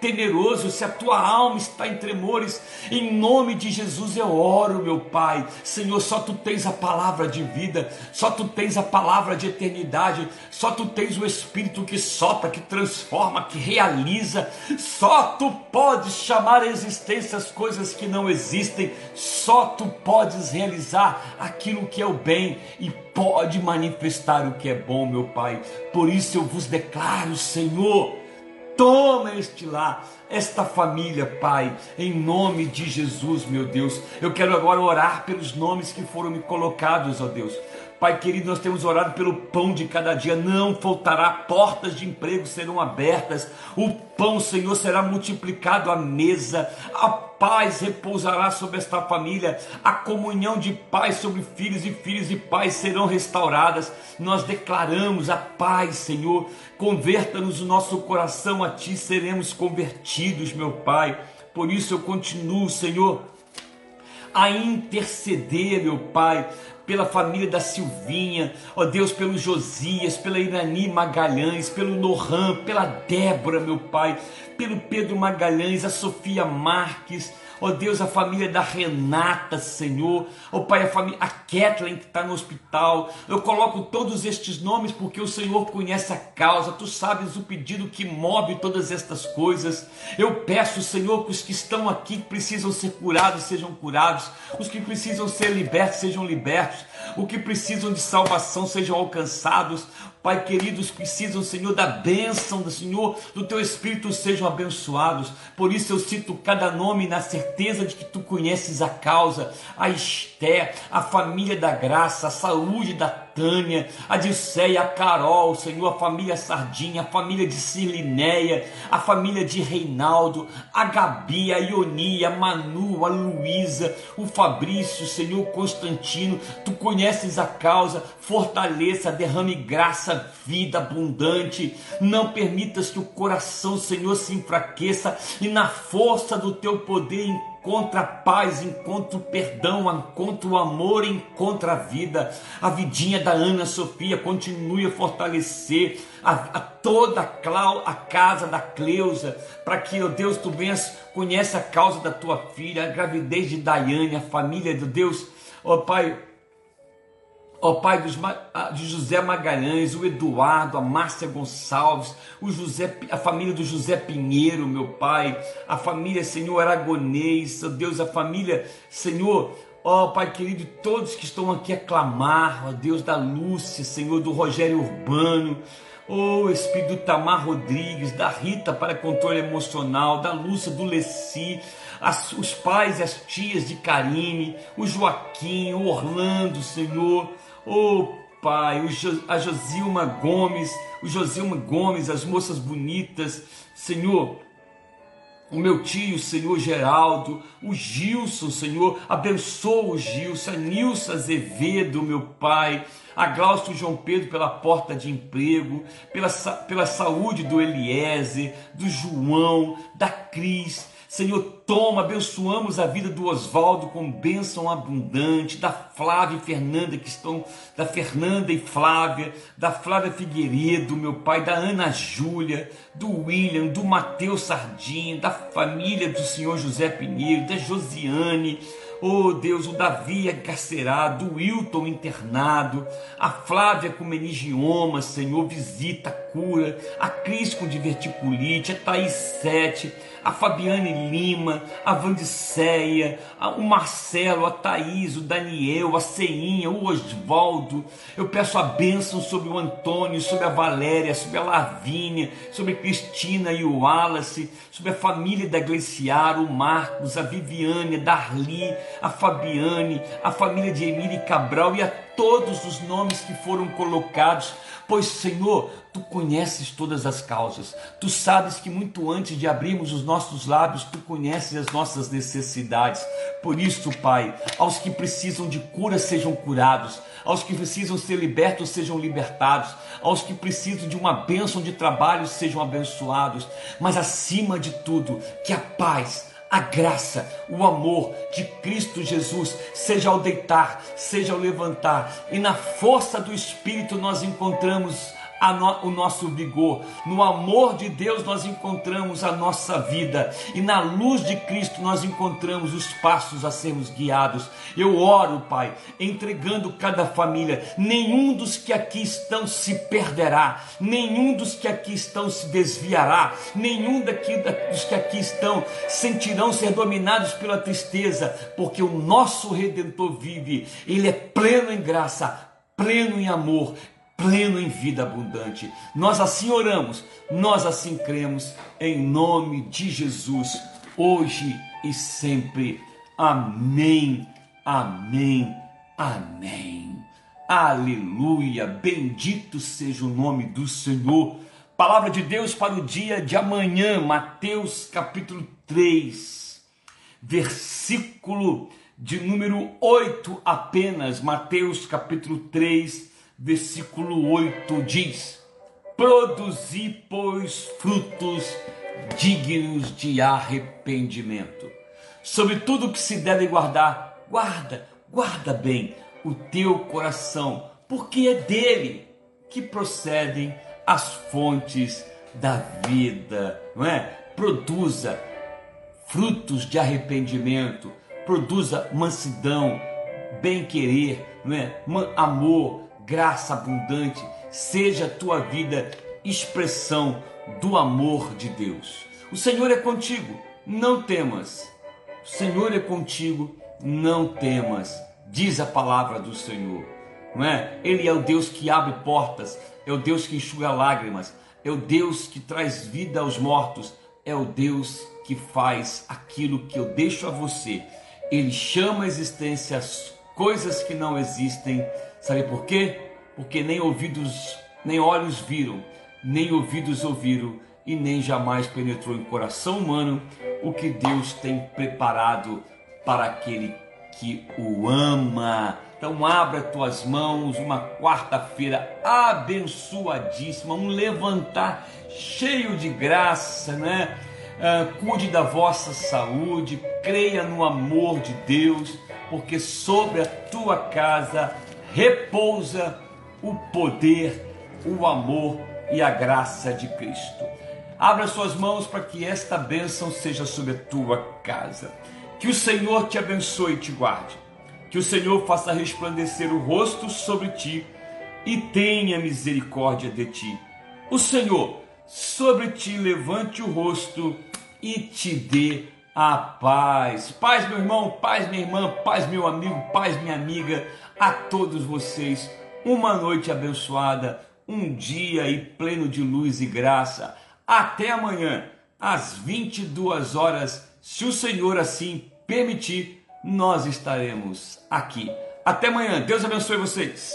temeroso, 0.00 0.70
se 0.70 0.84
a 0.84 0.88
tua 0.88 1.18
alma 1.18 1.56
está 1.56 1.86
em 1.88 1.96
tremores, 1.96 2.60
em 2.90 3.12
nome 3.12 3.54
de 3.54 3.70
Jesus 3.70 4.16
eu 4.16 4.34
oro, 4.34 4.82
meu 4.82 5.00
Pai. 5.00 5.46
Senhor, 5.64 6.00
só 6.00 6.20
tu 6.20 6.34
tens 6.34 6.66
a 6.66 6.72
palavra 6.72 7.28
de 7.28 7.42
vida, 7.42 7.92
só 8.12 8.30
tu 8.30 8.48
tens 8.48 8.76
a 8.76 8.82
palavra 8.82 9.36
de 9.36 9.48
eternidade, 9.48 10.28
só 10.50 10.70
tu 10.70 10.86
tens 10.86 11.18
o 11.18 11.26
Espírito 11.26 11.84
que 11.84 11.98
sopra, 11.98 12.50
que 12.50 12.60
transforma, 12.60 13.44
que 13.44 13.58
realiza. 13.58 14.50
Só 14.78 15.36
tu 15.38 15.50
podes 15.70 16.14
chamar 16.14 16.62
a 16.62 16.66
existência 16.66 17.32
as 17.34 17.50
coisas 17.50 17.92
que 17.92 18.06
não 18.06 18.28
existem, 18.28 18.92
só 19.14 19.66
tu 19.66 19.86
podes 19.86 20.50
realizar 20.50 21.36
aquilo 21.38 21.86
que 21.86 22.00
é 22.00 22.06
o 22.06 22.14
bem 22.14 22.58
e 22.78 22.90
pode 23.14 23.60
manifestar 23.60 24.46
o 24.46 24.52
que 24.52 24.68
é 24.68 24.74
bom, 24.74 25.06
meu 25.06 25.24
Pai. 25.24 25.60
Por 25.92 26.08
isso 26.08 26.38
eu 26.38 26.42
vos 26.42 26.66
declaro, 26.66 27.36
Senhor, 27.36 28.16
toma 28.76 29.34
este 29.34 29.66
lar, 29.66 30.06
esta 30.30 30.64
família, 30.64 31.26
Pai, 31.40 31.76
em 31.98 32.12
nome 32.12 32.66
de 32.66 32.88
Jesus, 32.88 33.44
meu 33.46 33.66
Deus. 33.66 34.00
Eu 34.20 34.32
quero 34.32 34.54
agora 34.54 34.80
orar 34.80 35.24
pelos 35.24 35.54
nomes 35.54 35.92
que 35.92 36.02
foram 36.02 36.30
me 36.30 36.40
colocados, 36.40 37.20
ó 37.20 37.26
Deus. 37.26 37.52
Pai 38.02 38.18
querido, 38.18 38.50
nós 38.50 38.58
temos 38.58 38.84
orado 38.84 39.12
pelo 39.12 39.32
pão 39.32 39.72
de 39.72 39.84
cada 39.84 40.14
dia, 40.14 40.34
não 40.34 40.74
faltará, 40.74 41.30
portas 41.30 41.94
de 41.94 42.04
emprego 42.04 42.44
serão 42.46 42.80
abertas, 42.80 43.48
o 43.76 43.90
pão, 43.90 44.40
Senhor, 44.40 44.74
será 44.74 45.02
multiplicado 45.02 45.88
à 45.88 45.94
mesa, 45.94 46.68
a 46.94 47.08
paz 47.42 47.80
repousará 47.80 48.52
sobre 48.52 48.78
esta 48.78 49.02
família, 49.02 49.58
a 49.82 49.92
comunhão 49.92 50.60
de 50.60 50.72
paz 50.72 51.16
sobre 51.16 51.42
filhos 51.42 51.84
e 51.84 51.92
filhos 51.92 52.30
e 52.30 52.36
pais 52.36 52.74
serão 52.74 53.04
restauradas. 53.04 53.92
Nós 54.16 54.44
declaramos 54.44 55.28
a 55.28 55.36
paz, 55.36 55.96
Senhor, 55.96 56.48
converta-nos 56.78 57.60
o 57.60 57.64
nosso 57.64 57.98
coração 58.02 58.62
a 58.62 58.70
Ti, 58.70 58.96
seremos 58.96 59.52
convertidos, 59.52 60.52
meu 60.52 60.70
Pai. 60.70 61.18
Por 61.52 61.72
isso 61.72 61.94
eu 61.94 61.98
continuo, 61.98 62.70
Senhor, 62.70 63.22
a 64.32 64.48
interceder, 64.48 65.82
meu 65.82 65.98
Pai, 65.98 66.48
pela 66.86 67.06
família 67.06 67.48
da 67.48 67.60
Silvinha, 67.60 68.52
ó 68.74 68.84
Deus, 68.84 69.12
pelo 69.12 69.38
Josias, 69.38 70.16
pela 70.16 70.38
Irani 70.38 70.88
Magalhães, 70.88 71.68
pelo 71.68 71.94
Nohan, 71.94 72.56
pela 72.64 72.84
Débora, 72.84 73.60
meu 73.60 73.78
Pai, 73.78 74.18
pelo 74.56 74.80
Pedro 74.80 75.16
Magalhães, 75.16 75.84
a 75.84 75.90
Sofia 75.90 76.44
Marques, 76.44 77.32
ó 77.62 77.70
Deus, 77.70 78.00
a 78.00 78.08
família 78.08 78.48
da 78.48 78.60
Renata, 78.60 79.56
Senhor, 79.56 80.26
ó 80.50 80.60
Pai, 80.60 80.82
a 80.82 80.88
família, 80.88 81.16
a 81.20 81.28
Kathleen 81.28 81.96
que 81.96 82.06
está 82.06 82.24
no 82.24 82.32
hospital, 82.32 83.08
eu 83.28 83.40
coloco 83.40 83.82
todos 83.82 84.24
estes 84.24 84.60
nomes 84.60 84.90
porque 84.90 85.20
o 85.20 85.28
Senhor 85.28 85.66
conhece 85.66 86.12
a 86.12 86.16
causa, 86.16 86.72
tu 86.72 86.88
sabes 86.88 87.36
o 87.36 87.42
pedido 87.42 87.86
que 87.86 88.04
move 88.04 88.56
todas 88.56 88.90
estas 88.90 89.24
coisas, 89.26 89.86
eu 90.18 90.40
peço, 90.40 90.82
Senhor, 90.82 91.24
que 91.24 91.30
os 91.30 91.40
que 91.40 91.52
estão 91.52 91.88
aqui 91.88 92.16
que 92.16 92.24
precisam 92.24 92.72
ser 92.72 92.90
curados 92.94 93.44
sejam 93.44 93.72
curados, 93.72 94.28
os 94.58 94.66
que 94.66 94.80
precisam 94.80 95.28
ser 95.28 95.50
libertos 95.50 96.00
sejam 96.00 96.26
libertos, 96.26 96.84
os 97.16 97.26
que 97.26 97.38
precisam 97.38 97.92
de 97.92 98.00
salvação 98.00 98.66
sejam 98.66 98.96
alcançados, 98.96 99.86
Pai 100.22 100.44
queridos, 100.44 100.88
precisam, 100.88 101.42
Senhor, 101.42 101.74
da 101.74 101.84
bênção 101.84 102.62
do 102.62 102.70
Senhor, 102.70 103.18
do 103.34 103.44
teu 103.44 103.58
Espírito 103.60 104.12
sejam 104.12 104.46
abençoados. 104.46 105.32
Por 105.56 105.72
isso 105.72 105.92
eu 105.92 105.98
cito 105.98 106.32
cada 106.36 106.70
nome 106.70 107.08
na 107.08 107.20
certeza 107.20 107.51
de 107.56 107.94
que 107.94 108.04
tu 108.04 108.20
conheces 108.20 108.82
a 108.82 108.88
causa, 108.88 109.52
a 109.76 109.88
Esté, 109.88 110.74
a 110.90 111.02
família 111.02 111.56
da 111.56 111.72
graça, 111.72 112.28
a 112.28 112.30
saúde 112.30 112.94
da 112.94 113.21
Tânia, 113.34 113.88
a 114.08 114.16
Dilceia, 114.16 114.82
a 114.82 114.86
Carol, 114.86 115.54
Senhor, 115.54 115.86
a 115.88 115.98
família 115.98 116.36
Sardinha, 116.36 117.02
a 117.02 117.04
família 117.04 117.46
de 117.46 117.54
Silinéia, 117.54 118.66
a 118.90 118.98
família 118.98 119.44
de 119.44 119.60
Reinaldo, 119.60 120.48
a 120.72 120.84
Gabi, 120.84 121.52
a 121.52 121.58
Ionia, 121.58 122.28
a 122.28 122.36
Manu, 122.36 123.04
a 123.04 123.08
Luísa, 123.08 123.94
o 124.16 124.26
Fabrício, 124.26 125.06
Senhor 125.06 125.46
Constantino, 125.46 126.38
tu 126.64 126.72
conheces 126.72 127.38
a 127.38 127.46
causa, 127.46 128.02
fortaleça, 128.20 129.12
derrame 129.12 129.54
graça, 129.54 130.30
vida 130.46 130.78
abundante, 130.78 131.76
não 132.00 132.32
permitas 132.32 132.90
que 132.90 132.98
o 132.98 133.04
coração, 133.04 133.78
Senhor, 133.78 134.16
se 134.16 134.34
enfraqueça 134.34 135.16
e 135.40 135.48
na 135.48 135.68
força 135.68 136.36
do 136.36 136.52
teu 136.52 136.80
poder 136.80 137.28
encontra 137.62 138.00
a 138.00 138.04
paz, 138.04 138.60
encontra 138.60 139.16
o 139.16 139.20
perdão, 139.20 139.88
encontra 139.96 140.48
o 140.48 140.58
amor, 140.58 141.04
encontra 141.04 141.72
a 141.72 141.76
vida. 141.76 142.34
A 142.60 142.68
vidinha 142.68 143.20
da 143.20 143.30
Ana 143.30 143.64
Sofia 143.64 144.18
continue 144.18 144.86
a 144.86 144.90
fortalecer 144.90 146.00
a, 146.24 146.32
a 146.32 146.60
toda 146.60 147.20
a, 147.20 147.94
casa 147.94 148.48
da 148.48 148.60
Cleusa, 148.60 149.36
para 149.64 149.80
que, 149.80 150.02
ó 150.02 150.06
oh 150.06 150.08
Deus, 150.08 150.36
tu 150.38 150.50
venhas, 150.50 150.98
conhece 151.14 151.56
a 151.56 151.60
causa 151.60 152.00
da 152.00 152.10
tua 152.10 152.36
filha, 152.36 152.82
a 152.82 152.88
gravidez 152.88 153.48
de 153.48 153.58
Daiane, 153.58 154.16
a 154.16 154.20
família 154.20 154.74
de 154.74 154.84
Deus, 154.84 155.28
ó 155.62 155.74
oh, 155.74 155.78
Pai, 155.82 156.18
ó 157.62 157.74
Pai 157.74 158.02
de 158.02 158.86
José 158.88 159.20
Magalhães, 159.20 159.94
o 159.94 160.04
Eduardo, 160.04 160.76
a 160.76 160.80
Márcia 160.80 161.28
Gonçalves, 161.28 162.12
o 162.40 162.50
José, 162.50 162.98
a 163.08 163.16
família 163.16 163.54
do 163.54 163.62
José 163.62 163.96
Pinheiro, 163.96 164.66
meu 164.66 164.88
Pai, 164.88 165.40
a 165.68 165.76
família, 165.76 166.24
Senhor, 166.24 166.60
Aragonês, 166.60 167.62
ó 167.62 167.68
Deus, 167.68 168.00
a 168.00 168.06
família, 168.06 168.68
Senhor, 168.90 169.56
ó 169.84 170.08
Pai 170.08 170.32
querido, 170.32 170.64
todos 170.82 171.14
que 171.14 171.24
estão 171.24 171.52
aqui 171.52 171.72
a 171.72 171.78
clamar, 171.78 172.66
ó 172.66 172.72
Deus 172.72 173.00
da 173.00 173.14
Lúcia, 173.14 173.84
Senhor, 173.84 174.20
do 174.20 174.32
Rogério 174.32 174.80
Urbano, 174.80 175.62
Oh, 176.08 176.50
Espírito 176.50 176.96
Tamar 177.04 177.46
Rodrigues, 177.46 178.10
da 178.10 178.28
Rita 178.28 178.72
para 178.72 178.92
controle 178.92 179.38
emocional, 179.38 180.20
da 180.20 180.32
Lúcia, 180.32 180.72
do 180.72 180.84
Leci, 180.84 181.60
as, 182.00 182.32
os 182.32 182.52
pais 182.52 182.98
e 182.98 183.04
as 183.04 183.22
tias 183.26 183.68
de 183.68 183.76
Karine, 183.76 184.56
o 184.76 184.84
Joaquim, 184.84 185.72
o 185.72 185.86
Orlando, 185.86 186.60
Senhor, 186.60 187.32
Oh 187.64 188.14
Pai, 188.42 188.82
a 189.28 189.38
Josilma 189.38 190.04
Gomes, 190.04 190.70
o 191.02 191.06
Josilma 191.06 191.56
Gomes, 191.56 192.10
as 192.10 192.24
moças 192.24 192.58
bonitas, 192.58 193.44
Senhor, 193.72 194.40
o 195.52 195.58
meu 195.58 195.82
tio, 195.82 196.18
Senhor 196.18 196.58
Geraldo, 196.58 197.42
o 197.62 197.72
Gilson, 197.72 198.50
Senhor, 198.50 198.98
abençoa 199.08 199.94
o 199.94 199.98
Gilson, 199.98 200.50
a 200.50 200.56
Nilson 200.56 201.12
Azevedo, 201.12 202.02
meu 202.02 202.22
Pai, 202.22 202.84
a 203.14 203.26
Glaucio 203.26 203.74
João 203.74 203.96
Pedro 203.96 204.28
pela 204.28 204.48
porta 204.48 204.94
de 204.94 205.10
emprego, 205.10 205.84
pela, 206.12 206.28
pela 206.30 206.86
saúde 206.86 207.44
do 207.44 207.60
Eliezer, 207.60 208.54
do 208.74 208.88
João, 208.88 209.78
da 209.94 210.08
Cris, 210.08 210.88
Senhor, 211.12 211.42
toma, 211.66 212.00
abençoamos 212.00 212.78
a 212.78 212.86
vida 212.86 213.10
do 213.10 213.26
Oswaldo 213.26 213.88
com 213.88 214.10
bênção 214.10 214.70
abundante, 214.70 215.58
da 215.58 215.70
Flávia 215.70 216.38
e 216.38 216.40
Fernanda 216.40 216.96
que 216.96 217.06
estão, 217.06 217.44
da 217.76 217.84
Fernanda 217.84 218.50
e 218.50 218.58
Flávia, 218.58 219.30
da 219.54 219.70
Flávia 219.70 220.10
Figueiredo, 220.10 220.96
meu 220.96 221.16
pai, 221.16 221.44
da 221.44 221.52
Ana 221.52 221.92
Júlia, 221.92 222.70
do 222.94 223.24
William, 223.26 223.66
do 223.66 223.84
Mateus 223.84 224.40
Sardinha, 224.40 225.18
da 225.18 225.30
família 225.30 226.08
do 226.08 226.22
senhor 226.22 226.56
José 226.56 226.88
Pinheiro, 226.88 227.46
da 227.46 227.58
Josiane, 227.58 228.58
Oh 229.04 229.32
Deus, 229.32 229.66
o 229.66 229.72
Davi 229.72 230.30
encarcerado, 230.30 231.24
o 231.24 231.34
Wilton 231.34 231.88
internado, 231.88 232.86
a 233.18 233.30
Flávia 233.30 233.90
com 233.90 234.04
meningioma, 234.04 235.02
Senhor, 235.02 235.44
visita, 235.48 236.08
cura, 236.32 236.78
a 237.00 237.08
Cris 237.08 237.52
com 237.52 237.66
diverticulite, 237.66 238.70
a 238.70 238.76
Thaís 238.76 239.10
Sete, 239.10 239.92
a 240.24 240.32
Fabiane 240.32 241.10
Lima, 241.10 241.62
a 241.84 241.94
Vandiceia, 241.94 243.18
o 243.56 243.62
Marcelo, 243.62 244.46
a 244.46 244.50
Thaís, 244.50 245.16
o 245.16 245.20
Daniel, 245.20 245.96
a 245.96 246.00
Ceinha, 246.00 246.70
o 246.70 246.86
Osvaldo. 246.86 247.84
Eu 248.16 248.28
peço 248.28 248.58
a 248.58 248.62
bênção 248.62 249.20
sobre 249.20 249.48
o 249.48 249.58
Antônio, 249.58 250.20
sobre 250.20 250.44
a 250.44 250.48
Valéria, 250.48 251.14
sobre 251.14 251.38
a 251.38 251.42
Lavínia, 251.42 252.30
sobre 252.52 252.72
a 252.72 252.76
Cristina 252.76 253.52
e 253.52 253.64
o 253.64 253.80
Wallace, 253.80 254.50
sobre 254.70 254.92
a 254.92 254.94
família 254.94 255.48
da 255.48 255.60
Gleciar, 255.60 256.38
o 256.38 256.50
Marcos, 256.50 257.16
a 257.16 257.22
Viviane, 257.22 257.96
a 257.96 258.00
Darli, 258.00 258.72
a 259.00 259.10
Fabiane, 259.10 260.00
a 260.22 260.30
família 260.30 260.72
de 260.72 260.84
Emília 260.84 261.20
Cabral 261.20 261.74
e 261.74 261.82
a 261.82 261.88
todos 262.16 262.64
os 262.64 262.80
nomes 262.82 263.20
que 263.20 263.34
foram 263.34 263.68
colocados, 263.68 264.54
pois 264.86 265.06
Senhor, 265.06 265.70
tu 265.92 266.00
conheces 266.00 266.70
todas 266.70 267.06
as 267.06 267.20
causas, 267.20 267.74
tu 268.00 268.08
sabes 268.08 268.56
que 268.56 268.70
muito 268.70 269.10
antes 269.10 269.38
de 269.38 269.46
abrirmos 269.46 269.92
os 269.92 270.04
nossos 270.04 270.46
lábios, 270.46 270.84
tu 270.84 270.98
conheces 270.98 271.56
as 271.56 271.72
nossas 271.72 272.10
necessidades. 272.10 273.04
Por 273.42 273.60
isso, 273.60 273.90
Pai, 273.98 274.34
aos 274.58 274.78
que 274.78 274.90
precisam 274.90 275.48
de 275.48 275.58
cura 275.58 275.98
sejam 275.98 276.34
curados, 276.34 277.00
aos 277.24 277.42
que 277.42 277.54
precisam 277.54 277.98
ser 277.98 278.16
libertos 278.16 278.70
sejam 278.70 278.98
libertados, 278.98 279.74
aos 280.02 280.22
que 280.22 280.34
precisam 280.34 280.88
de 280.88 280.96
uma 280.96 281.12
bênção 281.12 281.62
de 281.62 281.72
trabalho 281.72 282.26
sejam 282.26 282.60
abençoados, 282.60 283.46
mas 283.78 283.96
acima 283.96 284.58
de 284.58 284.70
tudo, 284.70 285.20
que 285.44 285.52
a 285.52 285.58
paz 285.58 286.31
a 286.52 286.60
graça, 286.60 287.26
o 287.48 287.64
amor 287.64 288.14
de 288.30 288.44
Cristo 288.44 289.02
Jesus, 289.02 289.56
seja 289.72 290.10
ao 290.10 290.20
deitar, 290.20 290.84
seja 290.94 291.32
ao 291.32 291.38
levantar, 291.38 292.26
e 292.30 292.38
na 292.38 292.52
força 292.52 293.18
do 293.18 293.32
Espírito 293.32 293.96
nós 293.96 294.22
encontramos 294.22 295.14
no, 295.50 295.88
o 295.88 295.90
nosso 295.90 296.28
vigor. 296.28 296.82
No 297.06 297.22
amor 297.22 297.74
de 297.74 297.88
Deus 297.88 298.22
nós 298.22 298.44
encontramos 298.44 299.24
a 299.24 299.32
nossa 299.32 299.78
vida 299.78 300.34
e 300.54 300.60
na 300.60 300.80
luz 300.80 301.24
de 301.24 301.36
Cristo 301.36 301.80
nós 301.80 302.04
encontramos 302.04 302.74
os 302.74 302.86
passos 302.94 303.44
a 303.44 303.50
sermos 303.50 303.88
guiados. 303.88 304.48
Eu 304.76 304.98
oro, 304.98 305.40
Pai, 305.48 305.74
entregando 305.98 306.72
cada 306.74 307.06
família. 307.06 307.64
Nenhum 307.78 308.34
dos 308.34 308.56
que 308.56 308.72
aqui 308.72 309.02
estão 309.02 309.46
se 309.46 309.74
perderá, 309.88 310.62
nenhum 310.78 311.34
dos 311.34 311.54
que 311.54 311.66
aqui 311.66 311.94
estão 311.94 312.28
se 312.28 312.48
desviará, 312.48 313.32
nenhum 313.54 314.02
daqui, 314.02 314.36
dos 314.70 314.84
que 314.84 314.94
aqui 314.94 315.18
estão 315.18 315.64
sentirão 315.88 316.52
ser 316.52 316.72
dominados 316.72 317.32
pela 317.32 317.58
tristeza, 317.58 318.28
porque 318.56 318.82
o 318.82 318.98
nosso 318.98 319.52
Redentor 319.52 320.18
vive, 320.18 320.66
ele 320.86 321.08
é 321.08 321.12
pleno 321.12 321.72
em 321.72 321.80
graça, 321.80 322.52
pleno 322.76 323.20
em 323.20 323.28
amor, 323.28 323.74
pleno 324.16 324.60
em 324.60 324.68
vida 324.68 325.02
abundante. 325.02 325.70
Nós 325.94 326.20
assim 326.20 326.50
oramos, 326.50 327.04
nós 327.30 327.66
assim 327.66 327.98
cremos, 327.98 328.54
em 328.80 328.98
nome 328.98 329.62
de 329.62 329.90
Jesus, 329.90 330.60
hoje 330.96 331.58
e 331.84 331.92
sempre. 331.92 332.80
Amém, 333.18 334.26
amém, 334.64 335.54
amém. 335.96 336.96
Aleluia, 337.48 338.66
bendito 338.66 339.60
seja 339.60 340.04
o 340.04 340.08
nome 340.08 340.44
do 340.44 340.66
Senhor. 340.66 341.36
Palavra 341.76 342.10
de 342.10 342.22
Deus 342.22 342.54
para 342.54 342.74
o 342.74 342.84
dia 342.84 343.20
de 343.20 343.36
amanhã, 343.36 344.00
Mateus 344.00 344.88
capítulo 344.90 345.46
3, 345.66 346.62
versículo 347.20 348.70
de 348.96 349.20
número 349.20 349.70
8 349.80 350.40
apenas, 350.44 351.20
Mateus 351.20 351.86
capítulo 351.86 352.38
3, 352.50 353.11
versículo 353.42 354.30
8 354.30 354.82
diz: 354.84 355.42
Produzi, 355.96 357.04
pois, 357.10 357.68
frutos 357.80 358.56
dignos 359.18 359.96
de 359.96 360.20
arrependimento. 360.20 361.70
Sobre 362.22 362.60
tudo 362.60 362.92
que 362.92 363.00
se 363.00 363.16
deve 363.16 363.48
guardar, 363.48 364.24
guarda, 364.30 364.88
guarda 365.10 365.52
bem 365.52 365.96
o 366.24 366.32
teu 366.34 366.78
coração, 366.80 367.68
porque 367.88 368.28
é 368.28 368.34
dele 368.34 369.08
que 369.50 369.60
procedem 369.60 370.54
as 370.86 371.12
fontes 371.12 372.06
da 372.34 372.58
vida, 372.86 373.60
não 373.74 373.84
é? 373.84 374.00
Produza 374.36 375.20
frutos 376.06 376.64
de 376.64 376.78
arrependimento, 376.78 377.92
produza 378.24 378.88
mansidão, 378.92 379.80
bem-querer, 380.40 381.40
não 381.44 381.56
é? 381.56 381.82
Amor, 382.16 382.82
graça 383.12 383.52
abundante, 383.52 384.24
seja 384.50 385.04
a 385.04 385.10
tua 385.10 385.40
vida 385.40 385.90
expressão 386.24 387.22
do 387.60 387.76
amor 387.76 388.34
de 388.36 388.48
Deus. 388.48 389.04
O 389.30 389.36
Senhor 389.36 389.70
é 389.70 389.76
contigo, 389.76 390.40
não 390.66 391.02
temas. 391.02 391.70
O 392.24 392.26
Senhor 392.26 392.72
é 392.72 392.78
contigo, 392.78 393.54
não 393.82 394.28
temas. 394.28 394.98
Diz 395.26 395.60
a 395.60 395.66
palavra 395.66 396.20
do 396.20 396.34
Senhor. 396.34 396.86
Não 397.36 397.44
é? 397.44 397.78
Ele 397.84 398.08
é 398.08 398.12
o 398.14 398.22
Deus 398.22 398.48
que 398.48 398.70
abre 398.70 398.94
portas, 399.04 399.58
é 399.86 399.92
o 399.92 399.98
Deus 399.98 400.26
que 400.26 400.36
enxuga 400.36 400.72
lágrimas, 400.72 401.34
é 401.62 401.70
o 401.70 401.76
Deus 401.76 402.26
que 402.26 402.40
traz 402.40 402.86
vida 402.86 403.20
aos 403.20 403.36
mortos, 403.36 403.92
é 404.24 404.34
o 404.34 404.46
Deus 404.46 405.02
que 405.26 405.34
faz 405.34 406.06
aquilo 406.08 406.66
que 406.66 406.78
eu 406.78 406.94
deixo 406.94 407.26
a 407.26 407.30
você. 407.30 407.82
Ele 408.30 408.50
chama 408.50 409.04
a 409.04 409.06
existência 409.06 409.76
as 409.76 410.14
coisas 410.34 410.82
que 410.82 410.94
não 410.94 411.18
existem 411.18 411.86
Sabe 412.22 412.44
por 412.44 412.64
quê? 412.64 413.12
porque 413.36 413.62
nem 413.62 413.80
ouvidos, 413.80 414.58
nem 414.84 415.00
olhos 415.00 415.40
viram, 415.40 415.82
nem 416.22 416.52
ouvidos 416.52 417.04
ouviram 417.04 417.56
e 417.86 417.96
nem 417.96 418.20
jamais 418.22 418.66
penetrou 418.66 419.16
em 419.16 419.24
coração 419.24 419.78
humano 419.78 420.22
o 420.62 420.72
que 420.72 420.90
Deus 420.90 421.32
tem 421.34 421.60
preparado 421.74 422.62
para 423.04 423.24
aquele 423.24 423.74
que 424.18 424.46
o 424.58 424.88
ama. 424.88 425.78
Então 425.96 426.24
abra 426.26 426.60
tuas 426.60 427.04
mãos, 427.04 427.56
uma 427.58 427.80
quarta-feira 428.00 429.00
abençoadíssima, 429.04 430.74
um 430.74 430.88
levantar 430.88 431.88
cheio 432.08 432.76
de 432.76 432.88
graça, 432.88 433.72
né? 433.72 434.18
Uh, 434.58 434.94
cuide 435.04 435.28
da 435.28 435.42
vossa 435.42 435.92
saúde, 435.92 436.80
creia 437.02 437.42
no 437.42 437.64
amor 437.64 438.20
de 438.20 438.32
Deus, 438.46 438.96
porque 439.30 439.58
sobre 439.58 440.20
a 440.20 440.26
tua 440.26 440.76
casa 440.76 441.56
repousa 441.94 442.98
o 443.42 443.54
poder, 443.72 444.54
o 444.84 445.06
amor 445.06 445.60
e 445.90 446.00
a 446.00 446.10
graça 446.10 446.72
de 446.72 446.88
Cristo. 446.96 447.44
Abra 447.98 448.26
suas 448.26 448.54
mãos 448.54 448.86
para 448.86 449.00
que 449.00 449.24
esta 449.24 449.56
bênção 449.56 450.10
seja 450.10 450.44
sobre 450.44 450.72
a 450.72 450.78
tua 450.78 451.18
casa. 451.42 451.92
Que 452.40 452.48
o 452.48 452.54
Senhor 452.54 453.08
te 453.08 453.18
abençoe 453.18 453.74
e 453.74 453.76
te 453.76 453.92
guarde. 453.92 454.36
Que 454.90 454.98
o 454.98 455.02
Senhor 455.02 455.46
faça 455.46 455.72
resplandecer 455.72 456.52
o 456.52 456.58
rosto 456.58 457.08
sobre 457.08 457.48
ti 457.50 457.86
e 458.44 458.56
tenha 458.56 459.20
misericórdia 459.20 460.10
de 460.10 460.26
ti. 460.26 460.58
O 461.10 461.18
Senhor 461.18 461.80
sobre 462.06 462.72
ti 462.72 462.96
levante 462.96 463.62
o 463.62 463.70
rosto 463.70 464.36
e 464.82 464.98
te 464.98 465.34
dê 465.34 465.84
a 466.14 466.36
paz. 466.36 467.30
Paz, 467.30 467.68
meu 467.68 467.78
irmão, 467.78 468.10
paz, 468.10 468.48
minha 468.48 468.62
irmã, 468.62 468.92
paz, 469.04 469.26
meu 469.28 469.46
amigo, 469.46 469.80
paz, 469.92 470.20
minha 470.20 470.34
amiga, 470.34 470.86
a 471.18 471.32
todos 471.32 471.84
vocês. 471.84 472.50
Uma 472.84 473.14
noite 473.14 473.50
abençoada, 473.50 474.40
um 474.66 474.94
dia 474.94 475.48
e 475.48 475.58
pleno 475.58 476.08
de 476.08 476.22
luz 476.22 476.60
e 476.60 476.66
graça. 476.66 477.36
Até 477.66 478.10
amanhã, 478.10 478.64
às 478.98 479.34
22 479.34 480.36
horas, 480.36 480.88
se 481.00 481.24
o 481.24 481.32
Senhor 481.32 481.78
assim 481.78 482.30
permitir, 482.46 483.24
nós 483.44 483.86
estaremos 483.86 484.78
aqui. 484.90 485.30
Até 485.64 485.88
amanhã. 485.88 486.20
Deus 486.20 486.44
abençoe 486.44 486.76
vocês. 486.76 487.34